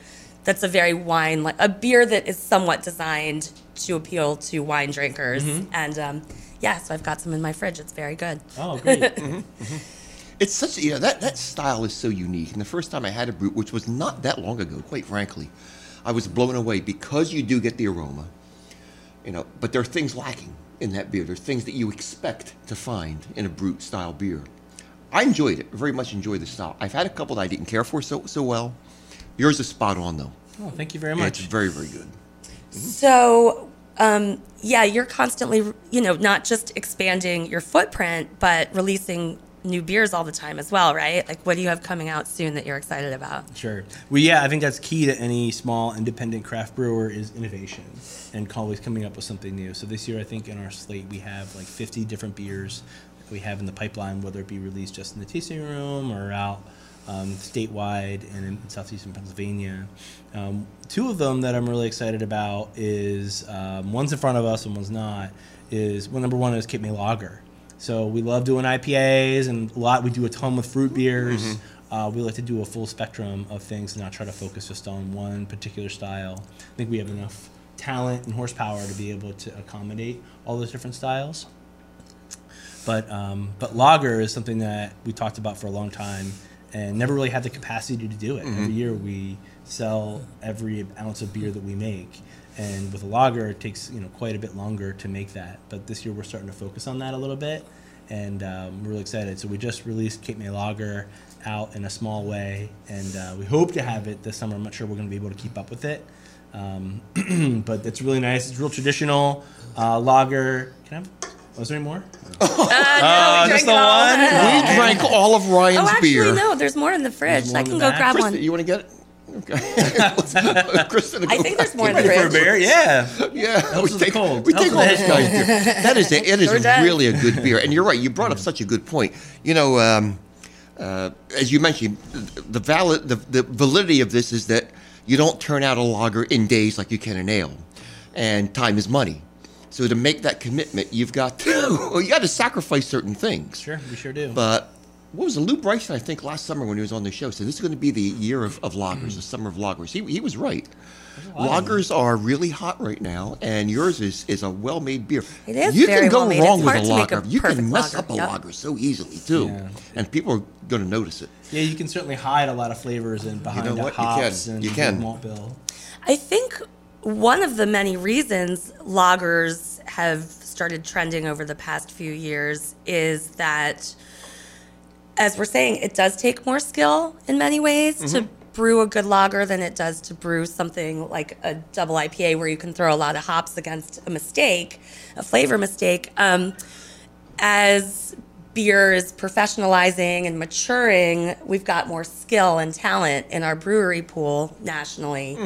that's 0.43 0.63
a 0.63 0.67
very 0.67 0.93
wine 0.93 1.43
like 1.43 1.55
a 1.59 1.67
beer 1.67 2.05
that 2.05 2.27
is 2.27 2.37
somewhat 2.37 2.83
designed 2.83 3.51
to 3.75 3.95
appeal 3.95 4.37
to 4.37 4.59
wine 4.59 4.91
drinkers. 4.91 5.43
And 5.73 5.99
um, 5.99 6.21
yeah, 6.61 6.77
so 6.77 6.93
I've 6.93 7.03
got 7.03 7.19
some 7.19 7.33
in 7.33 7.41
my 7.41 7.51
fridge. 7.51 7.79
It's 7.79 7.91
very 7.91 8.15
good. 8.15 8.39
Oh, 8.57 8.77
great. 8.77 9.11
It's 10.39 10.53
such 10.53 10.77
you 10.77 10.91
know 10.91 10.99
that 10.99 11.21
that 11.21 11.37
style 11.37 11.83
is 11.83 11.93
so 11.93 12.09
unique. 12.09 12.51
And 12.51 12.61
the 12.61 12.65
first 12.65 12.91
time 12.91 13.05
I 13.05 13.09
had 13.09 13.29
a 13.29 13.33
brut, 13.33 13.55
which 13.55 13.71
was 13.71 13.87
not 13.87 14.21
that 14.23 14.39
long 14.39 14.61
ago, 14.61 14.81
quite 14.87 15.05
frankly, 15.05 15.49
I 16.05 16.11
was 16.11 16.27
blown 16.27 16.55
away 16.55 16.79
because 16.79 17.33
you 17.33 17.41
do 17.41 17.59
get 17.59 17.77
the 17.77 17.87
aroma. 17.87 18.25
You 19.25 19.31
know, 19.31 19.45
but 19.59 19.71
there 19.71 19.81
are 19.81 19.85
things 19.85 20.15
lacking 20.15 20.55
in 20.79 20.93
that 20.93 21.11
beer. 21.11 21.23
There's 21.23 21.39
things 21.39 21.65
that 21.65 21.73
you 21.73 21.91
expect 21.91 22.53
to 22.67 22.75
find 22.75 23.25
in 23.35 23.45
a 23.45 23.49
brut 23.49 23.81
style 23.81 24.13
beer. 24.13 24.43
I 25.11 25.23
enjoyed 25.23 25.59
it. 25.59 25.71
Very 25.71 25.91
much 25.91 26.13
enjoyed 26.13 26.41
the 26.41 26.45
style. 26.45 26.77
I've 26.79 26.93
had 26.93 27.05
a 27.05 27.09
couple 27.09 27.35
that 27.37 27.41
I 27.41 27.47
didn't 27.47 27.65
care 27.65 27.83
for 27.83 28.01
so 28.01 28.25
so 28.25 28.43
well. 28.43 28.75
Yours 29.37 29.59
is 29.59 29.67
spot 29.67 29.97
on 29.97 30.17
though. 30.17 30.31
oh, 30.61 30.69
thank 30.69 30.93
you 30.93 30.99
very 30.99 31.15
much. 31.15 31.39
It's 31.39 31.47
very 31.47 31.69
very 31.69 31.87
good. 31.87 32.07
So, 32.69 33.71
um, 33.97 34.41
yeah, 34.61 34.83
you're 34.83 35.05
constantly, 35.05 35.73
you 35.89 36.01
know, 36.01 36.13
not 36.13 36.43
just 36.43 36.75
expanding 36.75 37.47
your 37.47 37.61
footprint, 37.61 38.29
but 38.39 38.73
releasing 38.75 39.39
new 39.63 39.81
beers 39.81 40.13
all 40.13 40.23
the 40.23 40.31
time 40.31 40.59
as 40.59 40.71
well, 40.71 40.93
right? 40.93 41.27
Like, 41.27 41.39
what 41.45 41.55
do 41.55 41.61
you 41.61 41.67
have 41.67 41.83
coming 41.83 42.09
out 42.09 42.27
soon 42.27 42.53
that 42.55 42.65
you're 42.65 42.77
excited 42.77 43.13
about? 43.13 43.45
Sure. 43.55 43.83
Well, 44.09 44.21
yeah, 44.21 44.43
I 44.43 44.47
think 44.47 44.61
that's 44.61 44.79
key 44.79 45.05
to 45.05 45.15
any 45.19 45.51
small 45.51 45.93
independent 45.95 46.45
craft 46.45 46.75
brewer 46.75 47.09
is 47.09 47.35
innovation 47.35 47.83
and 48.33 48.51
always 48.53 48.79
coming 48.79 49.05
up 49.05 49.15
with 49.15 49.25
something 49.25 49.55
new. 49.55 49.73
So 49.73 49.85
this 49.85 50.07
year, 50.07 50.19
I 50.19 50.23
think 50.23 50.47
in 50.47 50.63
our 50.63 50.71
slate 50.71 51.05
we 51.09 51.19
have 51.19 51.55
like 51.55 51.65
50 51.65 52.05
different 52.05 52.35
beers 52.35 52.83
that 53.19 53.31
we 53.31 53.39
have 53.39 53.59
in 53.59 53.65
the 53.65 53.71
pipeline, 53.71 54.21
whether 54.21 54.39
it 54.39 54.47
be 54.47 54.59
released 54.59 54.95
just 54.95 55.15
in 55.15 55.19
the 55.19 55.25
tasting 55.25 55.61
room 55.61 56.11
or 56.11 56.31
out 56.31 56.61
um, 57.07 57.31
statewide 57.31 58.23
and 58.35 58.45
in 58.45 58.69
southeastern 58.69 59.13
Pennsylvania. 59.13 59.87
Um, 60.33 60.67
two 60.89 61.09
of 61.09 61.17
them 61.17 61.41
that 61.41 61.55
I'm 61.55 61.69
really 61.69 61.87
excited 61.87 62.21
about 62.21 62.69
is 62.75 63.47
um, 63.47 63.93
one's 63.93 64.11
in 64.11 64.19
front 64.19 64.37
of 64.37 64.45
us 64.45 64.65
and 64.65 64.75
one's 64.75 64.91
not. 64.91 65.31
Is 65.69 66.07
well, 66.07 66.21
number 66.21 66.37
one 66.37 66.53
is 66.53 66.65
Cape 66.65 66.81
May 66.81 66.91
Lager. 66.91 67.41
So 67.77 68.07
we 68.07 68.21
love 68.21 68.43
doing 68.43 68.65
IPAs 68.65 69.47
and 69.47 69.71
a 69.75 69.79
lot. 69.79 70.03
We 70.03 70.09
do 70.09 70.25
a 70.25 70.29
ton 70.29 70.55
with 70.55 70.65
fruit 70.65 70.93
beers. 70.93 71.57
Uh, 71.91 72.11
we 72.13 72.21
like 72.21 72.35
to 72.35 72.41
do 72.41 72.61
a 72.61 72.65
full 72.65 72.85
spectrum 72.85 73.45
of 73.49 73.63
things 73.63 73.93
and 73.93 74.03
not 74.03 74.11
try 74.11 74.25
to 74.25 74.31
focus 74.31 74.67
just 74.67 74.87
on 74.87 75.13
one 75.13 75.45
particular 75.45 75.87
style. 75.89 76.43
I 76.59 76.75
think 76.75 76.89
we 76.89 76.97
have 76.97 77.09
enough 77.09 77.49
talent 77.77 78.25
and 78.25 78.33
horsepower 78.33 78.85
to 78.85 78.93
be 78.95 79.11
able 79.11 79.31
to 79.33 79.57
accommodate 79.57 80.21
all 80.45 80.57
those 80.57 80.71
different 80.71 80.95
styles. 80.95 81.45
But 82.85 83.09
um, 83.11 83.49
but 83.59 83.75
lager 83.75 84.19
is 84.21 84.31
something 84.33 84.59
that 84.59 84.93
we 85.05 85.13
talked 85.13 85.37
about 85.37 85.57
for 85.57 85.67
a 85.67 85.69
long 85.69 85.89
time 85.91 86.31
and 86.73 86.97
never 86.97 87.13
really 87.13 87.29
had 87.29 87.43
the 87.43 87.49
capacity 87.49 88.07
to 88.07 88.15
do 88.15 88.37
it. 88.37 88.45
Every 88.45 88.73
year 88.73 88.93
we 88.93 89.37
sell 89.63 90.21
every 90.41 90.85
ounce 90.99 91.21
of 91.21 91.31
beer 91.33 91.51
that 91.51 91.63
we 91.63 91.75
make, 91.75 92.21
and 92.57 92.91
with 92.91 93.03
a 93.03 93.05
lager 93.05 93.47
it 93.47 93.59
takes 93.59 93.91
you 93.91 93.99
know 94.01 94.07
quite 94.09 94.35
a 94.35 94.39
bit 94.39 94.55
longer 94.55 94.93
to 94.93 95.07
make 95.07 95.33
that. 95.33 95.59
But 95.69 95.87
this 95.87 96.05
year 96.05 96.13
we're 96.13 96.23
starting 96.23 96.49
to 96.49 96.55
focus 96.55 96.87
on 96.87 96.99
that 96.99 97.13
a 97.13 97.17
little 97.17 97.35
bit, 97.35 97.65
and 98.09 98.43
um, 98.43 98.83
we're 98.83 98.89
really 98.89 99.01
excited. 99.01 99.39
So 99.39 99.47
we 99.47 99.57
just 99.57 99.85
released 99.85 100.21
Cape 100.23 100.37
May 100.37 100.49
Lager 100.49 101.07
out 101.45 101.75
in 101.75 101.85
a 101.85 101.89
small 101.89 102.23
way, 102.25 102.69
and 102.89 103.15
uh, 103.15 103.35
we 103.37 103.45
hope 103.45 103.71
to 103.73 103.81
have 103.81 104.07
it 104.07 104.23
this 104.23 104.37
summer. 104.37 104.55
I'm 104.55 104.63
not 104.63 104.73
sure 104.73 104.87
we're 104.87 104.95
going 104.95 105.07
to 105.07 105.11
be 105.11 105.15
able 105.15 105.29
to 105.29 105.41
keep 105.41 105.57
up 105.57 105.69
with 105.69 105.85
it. 105.85 106.03
Um, 106.53 107.01
but 107.65 107.85
it's 107.85 108.01
really 108.01 108.19
nice. 108.19 108.49
It's 108.49 108.59
real 108.59 108.69
traditional 108.69 109.43
uh, 109.77 109.99
lager. 109.99 110.73
Can 110.85 110.93
I 110.93 110.99
have? 110.99 111.09
Was 111.57 111.69
there 111.69 111.75
any 111.77 111.85
more? 111.85 112.03
Uh, 112.99 113.47
just 113.47 113.65
the 113.65 113.71
one? 113.71 114.19
We 114.19 114.75
drank 114.75 115.03
all 115.03 115.35
of 115.35 115.49
Ryan's 115.49 115.87
Oh, 115.87 115.91
actually, 115.91 116.13
beer. 116.13 116.33
no. 116.33 116.55
There's 116.55 116.75
more 116.75 116.91
in 116.91 117.03
the 117.03 117.11
fridge. 117.11 117.53
I 117.53 117.61
can 117.63 117.73
go 117.73 117.79
back? 117.91 117.97
grab 117.97 118.15
Kristen, 118.15 118.33
one. 118.33 118.43
you 118.43 118.51
want 118.51 118.61
to 118.61 118.65
get 118.65 118.79
it? 118.81 118.91
Okay. 119.37 119.53
Let's 119.53 120.33
go. 120.33 120.83
Kristen, 120.89 121.25
I 121.29 121.37
think 121.37 121.57
back. 121.57 121.57
there's 121.57 121.75
more 121.75 121.89
in 121.89 121.95
the 121.95 122.03
Ready 122.03 122.21
for 122.21 122.27
a 122.27 122.31
fridge. 122.31 122.43
beer? 122.43 122.57
Yeah. 122.57 123.07
Yeah, 123.33 123.81
we 123.81 123.89
take, 123.89 124.13
cold. 124.13 124.45
we 124.45 124.53
take 124.53 124.71
all 124.73 124.79
the 124.81 124.85
this 124.87 125.07
guy's 125.07 125.29
beer. 125.31 125.45
That 125.83 125.97
is 125.97 126.11
a, 126.11 126.17
it 126.17 126.39
is 126.41 126.49
Sure 126.49 126.59
does. 126.59 126.83
really 126.83 127.07
a 127.07 127.13
good 127.21 127.35
beer, 127.43 127.59
and 127.59 127.71
you're 127.73 127.83
right. 127.83 127.99
You 127.99 128.09
brought 128.09 128.31
up 128.31 128.39
such 128.39 128.61
a 128.61 128.65
good 128.65 128.85
point. 128.85 129.13
You 129.43 129.53
know, 129.53 129.79
um, 129.79 130.19
uh, 130.77 131.11
as 131.37 131.51
you 131.51 131.59
mentioned, 131.59 131.97
the 131.97 132.59
valid 132.59 133.07
the, 133.07 133.15
the 133.15 133.43
validity 133.43 134.01
of 134.01 134.11
this 134.11 134.31
is 134.33 134.47
that 134.47 134.69
you 135.05 135.17
don't 135.17 135.39
turn 135.39 135.63
out 135.63 135.77
a 135.77 135.81
lager 135.81 136.23
in 136.23 136.47
days 136.47 136.77
like 136.77 136.91
you 136.91 136.97
can 136.97 137.17
an 137.17 137.29
ale, 137.29 137.51
and 138.15 138.53
time 138.53 138.77
is 138.77 138.87
money. 138.89 139.21
So 139.69 139.87
to 139.87 139.95
make 139.95 140.23
that 140.23 140.39
commitment, 140.39 140.91
you've 140.91 141.13
got 141.13 141.39
to 141.39 141.49
you 142.01 142.07
got 142.09 142.21
to 142.21 142.27
sacrifice 142.27 142.87
certain 142.87 143.13
things. 143.15 143.59
Sure, 143.59 143.79
we 143.89 143.95
sure 143.95 144.13
do. 144.13 144.31
But 144.33 144.73
what 145.17 145.25
was 145.25 145.35
it? 145.37 145.41
Lew 145.41 145.57
Bryson, 145.57 145.95
I 145.95 145.99
think, 145.99 146.23
last 146.23 146.45
summer 146.45 146.65
when 146.65 146.77
he 146.77 146.81
was 146.81 146.91
on 146.93 147.03
the 147.03 147.11
show, 147.11 147.29
said 147.31 147.47
this 147.47 147.55
is 147.55 147.61
going 147.61 147.71
to 147.71 147.77
be 147.77 147.91
the 147.91 148.01
year 148.01 148.43
of, 148.45 148.59
of 148.63 148.73
lagers, 148.73 149.15
the 149.15 149.21
summer 149.21 149.49
of 149.49 149.55
lagers. 149.55 149.91
He, 149.91 150.01
he 150.11 150.19
was 150.19 150.37
right. 150.37 150.67
Lagers 151.35 151.95
are 151.95 152.15
really 152.15 152.49
hot 152.49 152.79
right 152.79 153.01
now, 153.01 153.37
and 153.41 153.69
yours 153.71 153.99
is, 154.01 154.23
is 154.27 154.43
a 154.43 154.49
well 154.49 154.79
made 154.79 155.07
beer. 155.07 155.23
It 155.47 155.55
is 155.55 155.75
You 155.75 155.87
very 155.87 156.01
can 156.01 156.09
go 156.09 156.19
well-made. 156.19 156.41
wrong 156.41 156.59
It's 156.59 156.65
with 156.65 156.73
hard 156.75 156.83
a 156.85 156.87
to 156.87 156.95
make 156.95 157.11
a 157.11 157.15
lager. 157.15 157.27
You 157.27 157.41
can 157.41 157.69
mess 157.71 157.93
lager. 157.93 157.97
up 158.05 158.09
a 158.11 158.13
Yep. 158.13 158.29
lager 158.29 158.51
so 158.51 158.77
easily, 158.77 159.17
too. 159.17 159.47
Yeah. 159.47 159.69
And 159.95 160.11
people 160.11 160.33
are 160.33 160.43
going 160.67 160.83
to 160.83 160.87
notice 160.87 161.21
it. 161.23 161.29
yeah, 161.51 161.61
you 161.61 161.75
can 161.75 161.87
certainly 161.87 162.15
hide 162.15 162.49
a 162.49 162.53
lot 162.53 162.69
of 162.71 162.79
flavors 162.79 163.25
in 163.25 163.39
behind 163.39 163.65
know 163.65 163.75
the 163.75 163.81
what? 163.83 163.93
You 163.97 164.03
hops 164.03 164.45
can. 164.45 164.55
and 164.55 164.63
You 164.63 164.69
can. 164.71 164.99
malt 165.01 165.21
bill. 165.21 165.55
I 166.05 166.15
think 166.15 166.61
one 167.01 167.41
of 167.41 167.55
the 167.57 167.65
many 167.65 167.97
reasons 167.97 168.71
lagers 168.81 169.81
have 169.87 170.23
started 170.23 170.83
trending 170.85 171.25
over 171.27 171.43
the 171.45 171.55
past 171.55 171.91
few 171.91 172.11
years 172.11 172.75
is 172.85 173.29
that, 173.31 173.93
as 175.17 175.37
we're 175.37 175.45
saying, 175.45 175.77
it 175.77 175.93
does 175.93 176.15
take 176.15 176.45
more 176.45 176.59
skill 176.59 177.15
in 177.27 177.37
many 177.37 177.59
ways 177.59 178.11
to 178.13 178.21
brew 178.53 178.81
a 178.81 178.87
good 178.87 179.05
lager 179.05 179.45
than 179.45 179.61
it 179.61 179.75
does 179.75 180.01
to 180.01 180.13
brew 180.13 180.45
something 180.45 181.09
like 181.09 181.37
a 181.43 181.55
double 181.73 181.95
IPA 181.95 182.37
where 182.39 182.47
you 182.47 182.57
can 182.57 182.73
throw 182.73 182.93
a 182.93 182.95
lot 182.97 183.15
of 183.15 183.25
hops 183.25 183.57
against 183.57 184.01
a 184.07 184.09
mistake, 184.09 184.79
a 185.15 185.23
flavor 185.23 185.57
mistake. 185.57 186.11
Um, 186.17 186.53
as 187.39 188.15
beer 188.53 188.93
is 188.93 189.13
professionalizing 189.13 190.25
and 190.25 190.39
maturing, 190.39 191.35
we've 191.45 191.63
got 191.63 191.87
more 191.87 192.03
skill 192.03 192.57
and 192.57 192.73
talent 192.73 193.27
in 193.29 193.43
our 193.43 193.55
brewery 193.55 194.01
pool 194.01 194.55
nationally. 194.61 195.37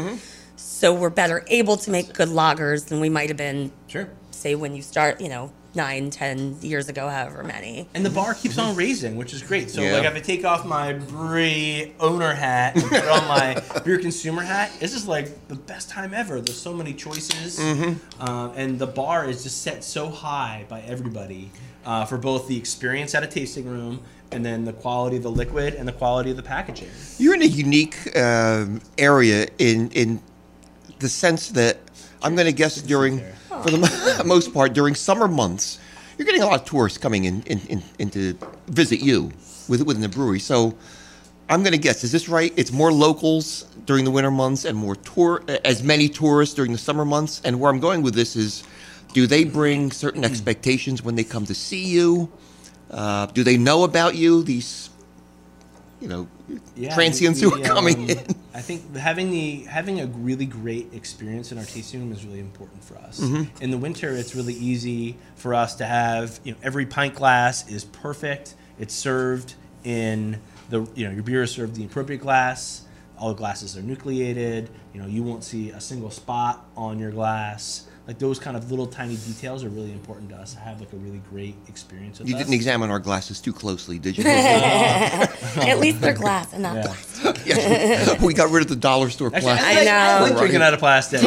So 0.55 0.93
we're 0.93 1.09
better 1.09 1.43
able 1.47 1.75
to 1.77 1.91
make 1.91 2.13
good 2.13 2.29
lagers 2.29 2.85
than 2.87 2.99
we 3.01 3.09
might 3.09 3.29
have 3.29 3.37
been, 3.37 3.71
Sure. 3.87 4.09
say, 4.31 4.55
when 4.55 4.75
you 4.75 4.81
start, 4.81 5.19
you 5.19 5.27
know, 5.29 5.51
nine, 5.73 6.09
ten 6.09 6.57
years 6.61 6.89
ago, 6.89 7.07
however 7.09 7.43
many. 7.43 7.87
And 7.93 8.05
the 8.05 8.09
bar 8.09 8.33
keeps 8.33 8.57
on 8.57 8.75
raising, 8.75 9.15
which 9.15 9.33
is 9.33 9.41
great. 9.41 9.69
So, 9.71 9.81
Yeah. 9.81 9.93
like, 9.97 10.03
if 10.05 10.15
I 10.15 10.19
take 10.19 10.43
off 10.45 10.65
my 10.65 10.93
brewery 10.93 11.93
owner 11.99 12.33
hat 12.33 12.75
and 12.75 12.83
put 12.85 13.07
on 13.07 13.27
my 13.27 13.61
beer 13.85 13.97
consumer 13.99 14.41
hat, 14.41 14.71
this 14.79 14.93
is 14.93 15.07
like 15.07 15.47
the 15.47 15.55
best 15.55 15.89
time 15.89 16.13
ever. 16.13 16.41
There's 16.41 16.59
so 16.59 16.73
many 16.73 16.93
choices, 16.93 17.59
uh, 18.19 18.51
and 18.55 18.79
the 18.79 18.87
bar 18.87 19.29
is 19.29 19.43
just 19.43 19.61
set 19.61 19.83
so 19.83 20.09
high 20.09 20.65
by 20.67 20.81
everybody 20.81 21.51
uh, 21.85 22.05
for 22.05 22.17
both 22.17 22.47
the 22.47 22.57
experience 22.57 23.15
at 23.15 23.23
a 23.23 23.27
tasting 23.27 23.65
room 23.65 24.01
and 24.33 24.45
then 24.45 24.63
the 24.65 24.73
quality 24.73 25.17
of 25.17 25.23
the 25.23 25.31
liquid 25.31 25.73
and 25.75 25.87
the 25.87 25.91
quality 25.91 26.31
of 26.31 26.37
the 26.37 26.43
packaging. 26.43 26.89
You're 27.17 27.33
in 27.33 27.41
a 27.41 27.45
unique 27.45 27.97
um, 28.17 28.81
area 28.97 29.47
in 29.57 29.89
in 29.91 30.21
the 30.99 31.09
sense 31.09 31.49
that 31.49 31.77
I'm 32.21 32.35
going 32.35 32.45
to 32.45 32.53
guess 32.53 32.81
during, 32.81 33.21
for 33.63 33.71
the 33.71 34.23
most 34.25 34.53
part, 34.53 34.73
during 34.73 34.95
summer 34.95 35.27
months, 35.27 35.79
you're 36.17 36.25
getting 36.25 36.41
a 36.41 36.45
lot 36.45 36.61
of 36.61 36.65
tourists 36.65 36.97
coming 36.97 37.25
in, 37.25 37.41
in, 37.43 37.59
in, 37.67 37.83
in 37.99 38.09
to 38.11 38.37
visit 38.67 39.01
you 39.01 39.31
with, 39.67 39.81
within 39.83 40.01
the 40.01 40.09
brewery. 40.09 40.39
So 40.39 40.77
I'm 41.49 41.63
going 41.63 41.73
to 41.73 41.77
guess, 41.77 42.03
is 42.03 42.11
this 42.11 42.29
right? 42.29 42.53
It's 42.55 42.71
more 42.71 42.91
locals 42.91 43.63
during 43.85 44.05
the 44.05 44.11
winter 44.11 44.31
months 44.31 44.65
and 44.65 44.77
more 44.77 44.95
tour, 44.95 45.43
as 45.65 45.83
many 45.83 46.09
tourists 46.09 46.55
during 46.55 46.71
the 46.71 46.77
summer 46.77 47.05
months. 47.05 47.41
And 47.43 47.59
where 47.59 47.71
I'm 47.71 47.79
going 47.79 48.03
with 48.03 48.13
this 48.13 48.35
is, 48.35 48.63
do 49.13 49.27
they 49.27 49.43
bring 49.43 49.91
certain 49.91 50.23
expectations 50.23 51.03
when 51.03 51.15
they 51.15 51.23
come 51.23 51.45
to 51.45 51.55
see 51.55 51.85
you? 51.85 52.31
Uh, 52.89 53.25
do 53.27 53.43
they 53.43 53.57
know 53.57 53.83
about 53.83 54.15
you? 54.15 54.43
These, 54.43 54.89
you 55.99 56.07
know, 56.07 56.27
transients 56.91 57.41
we- 57.41 57.49
who 57.49 57.61
are 57.61 57.65
coming 57.65 57.95
um, 57.95 58.09
in. 58.09 58.35
I 58.53 58.61
think 58.61 58.95
having 58.95 59.31
the 59.31 59.63
having 59.63 60.01
a 60.01 60.07
really 60.07 60.45
great 60.45 60.93
experience 60.93 61.51
in 61.51 61.57
our 61.57 61.63
tasting 61.63 62.01
room 62.01 62.11
is 62.11 62.25
really 62.25 62.39
important 62.39 62.83
for 62.83 62.97
us. 62.97 63.19
Mm-hmm. 63.19 63.63
In 63.63 63.71
the 63.71 63.77
winter, 63.77 64.11
it's 64.11 64.35
really 64.35 64.53
easy 64.55 65.17
for 65.35 65.53
us 65.53 65.75
to 65.75 65.85
have 65.85 66.39
you 66.43 66.51
know 66.51 66.57
every 66.61 66.85
pint 66.85 67.15
glass 67.15 67.69
is 67.69 67.85
perfect. 67.85 68.55
It's 68.79 68.93
served 68.93 69.55
in 69.83 70.41
the 70.69 70.87
you 70.95 71.05
know 71.07 71.11
your 71.11 71.23
beer 71.23 71.43
is 71.43 71.51
served 71.51 71.75
in 71.75 71.83
the 71.83 71.87
appropriate 71.87 72.19
glass. 72.21 72.83
All 73.17 73.29
the 73.29 73.35
glasses 73.35 73.77
are 73.77 73.81
nucleated. 73.81 74.69
You 74.93 75.01
know 75.01 75.07
you 75.07 75.23
won't 75.23 75.43
see 75.43 75.69
a 75.69 75.79
single 75.79 76.11
spot 76.11 76.65
on 76.75 76.99
your 76.99 77.11
glass. 77.11 77.87
Like 78.07 78.17
those 78.17 78.39
kind 78.39 78.57
of 78.57 78.69
little 78.71 78.87
tiny 78.87 79.15
details 79.15 79.63
are 79.63 79.69
really 79.69 79.91
important 79.91 80.29
to 80.31 80.35
us 80.35 80.53
to 80.55 80.59
have 80.59 80.79
like 80.79 80.91
a 80.91 80.95
really 80.97 81.21
great 81.29 81.55
experience 81.67 82.17
with 82.19 82.27
You 82.27 82.35
us. 82.35 82.41
didn't 82.41 82.55
examine 82.55 82.89
our 82.89 82.99
glasses 82.99 83.39
too 83.39 83.53
closely, 83.53 83.99
did 83.99 84.17
you? 84.17 84.23
At 84.27 85.79
least 85.79 86.01
they're 86.01 86.13
glass 86.13 86.51
and 86.51 86.63
not 86.63 86.75
Yeah. 86.77 86.81
plastic. 86.83 87.07
Yeah. 87.45 88.23
we 88.23 88.33
got 88.33 88.49
rid 88.49 88.63
of 88.63 88.69
the 88.69 88.75
dollar 88.75 89.09
store 89.11 89.27
Actually, 89.27 89.41
plastic. 89.53 89.67
I 89.67 89.75
like- 89.75 89.85
know. 89.85 90.25
like 90.29 90.37
drinking 90.39 90.61
out 90.63 90.73
of 90.73 90.79
plastic. 90.79 91.21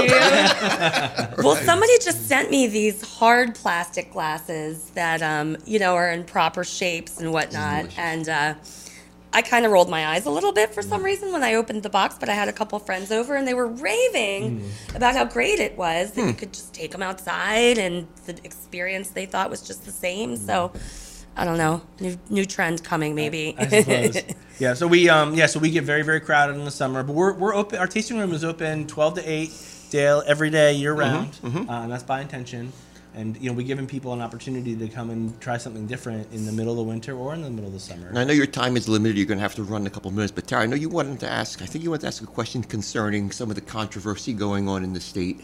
Well, 1.39 1.57
somebody 1.57 1.93
just 2.03 2.27
sent 2.29 2.51
me 2.51 2.67
these 2.67 3.03
hard 3.19 3.55
plastic 3.55 4.13
glasses 4.13 4.91
that, 4.91 5.23
um, 5.23 5.57
you 5.67 5.79
know, 5.79 5.95
are 5.95 6.11
in 6.11 6.25
proper 6.25 6.65
shapes 6.65 7.19
and 7.21 7.33
whatnot. 7.33 7.83
delicious. 7.91 7.99
And 7.99 8.29
uh, 8.29 8.55
I 9.35 9.43
kind 9.43 9.67
of 9.67 9.73
rolled 9.73 9.91
my 9.91 10.07
eyes 10.07 10.27
a 10.27 10.31
little 10.31 10.53
bit 10.53 10.73
for 10.73 10.81
some 10.81 11.03
reason 11.03 11.33
when 11.33 11.43
I 11.43 11.55
opened 11.55 11.83
the 11.83 11.91
box, 11.91 12.17
but 12.19 12.29
I 12.29 12.35
had 12.35 12.49
a 12.49 12.53
couple 12.53 12.79
friends 12.79 13.11
over 13.11 13.35
and 13.35 13.47
they 13.47 13.53
were 13.53 13.67
raving 13.67 14.61
hmm. 14.61 14.97
about 14.97 15.17
how 15.17 15.25
great 15.25 15.59
it 15.59 15.77
was 15.77 16.13
that 16.13 16.21
you 16.21 16.29
hmm. 16.29 16.39
could 16.39 16.53
just 16.53 16.73
take 16.73 16.93
them 16.93 17.03
outside 17.03 17.77
and 17.77 18.07
the 18.27 18.39
experience 18.45 19.11
they 19.11 19.27
thought 19.27 19.51
was 19.51 19.61
just 19.61 19.85
the 19.85 19.91
same. 19.91 20.37
Hmm. 20.37 20.47
So, 20.47 20.73
I 21.37 21.45
don't 21.45 21.59
know, 21.59 21.83
new 21.99 22.17
new 22.31 22.45
trend 22.45 22.85
coming 22.85 23.17
maybe. 23.17 23.57
I 23.59 23.67
suppose. 23.67 24.23
yeah. 24.61 24.75
So 24.75 24.87
we 24.87 25.09
um 25.09 25.35
yeah 25.35 25.47
so 25.47 25.59
we 25.59 25.71
get 25.71 25.83
very 25.83 26.03
very 26.03 26.21
crowded 26.21 26.55
in 26.55 26.65
the 26.65 26.71
summer, 26.71 27.03
but 27.03 27.15
we're 27.15 27.33
we're 27.33 27.55
open. 27.55 27.81
Our 27.81 27.89
tasting 27.89 28.19
room 28.19 28.33
is 28.33 28.45
open 28.45 28.87
twelve 28.87 29.15
to 29.15 29.29
eight, 29.29 29.53
day 29.91 30.07
every 30.07 30.51
day 30.51 30.75
year 30.75 30.93
mm-hmm, 30.93 31.01
round, 31.01 31.33
mm-hmm. 31.33 31.69
Uh, 31.69 31.83
and 31.83 31.93
that's 31.93 32.05
by 32.05 32.21
intention. 32.21 32.73
And 33.15 33.37
you 33.37 33.49
know 33.49 33.57
we're 33.57 33.67
giving 33.67 33.87
people 33.87 34.13
an 34.13 34.21
opportunity 34.21 34.75
to 34.77 34.89
come 34.89 35.11
and 35.11 35.41
try 35.41 35.57
something 35.57 35.87
different 35.87 36.33
in 36.33 36.47
the 36.47 36.53
middle 36.53 36.73
of 36.73 36.79
the 36.79 36.83
winter 36.83 37.17
or 37.17 37.33
in 37.35 37.43
the 37.43 37.51
middle 37.51 37.69
of 37.69 37.73
the 37.73 37.81
summer. 37.81 38.09
And 38.09 38.19
I 38.19 38.25
know 38.25 38.33
your 38.33 38.47
time 38.47 38.77
is 38.77 38.89
limited. 38.89 39.17
You're 39.17 39.27
going 39.27 39.39
to 39.39 39.43
have 39.43 39.55
to 39.55 39.63
run 39.63 39.83
in 39.83 39.87
a 39.87 39.91
couple 39.91 40.11
minutes. 40.11 40.33
But 40.33 40.47
Tara, 40.47 40.63
I 40.63 40.67
know 40.67 40.77
you 40.77 40.89
wanted 40.89 41.21
to 41.21 41.29
ask. 41.29 41.63
I 41.63 41.67
think 41.67 41.85
you 41.85 41.91
wanted 41.91 42.03
to 42.03 42.07
ask 42.09 42.23
a 42.23 42.27
question 42.27 42.63
concerning 42.63 43.31
some 43.31 43.51
of 43.51 43.55
the 43.55 43.63
controversy 43.63 44.33
going 44.33 44.69
on 44.69 44.83
in 44.83 44.93
the 44.93 45.01
state. 45.01 45.41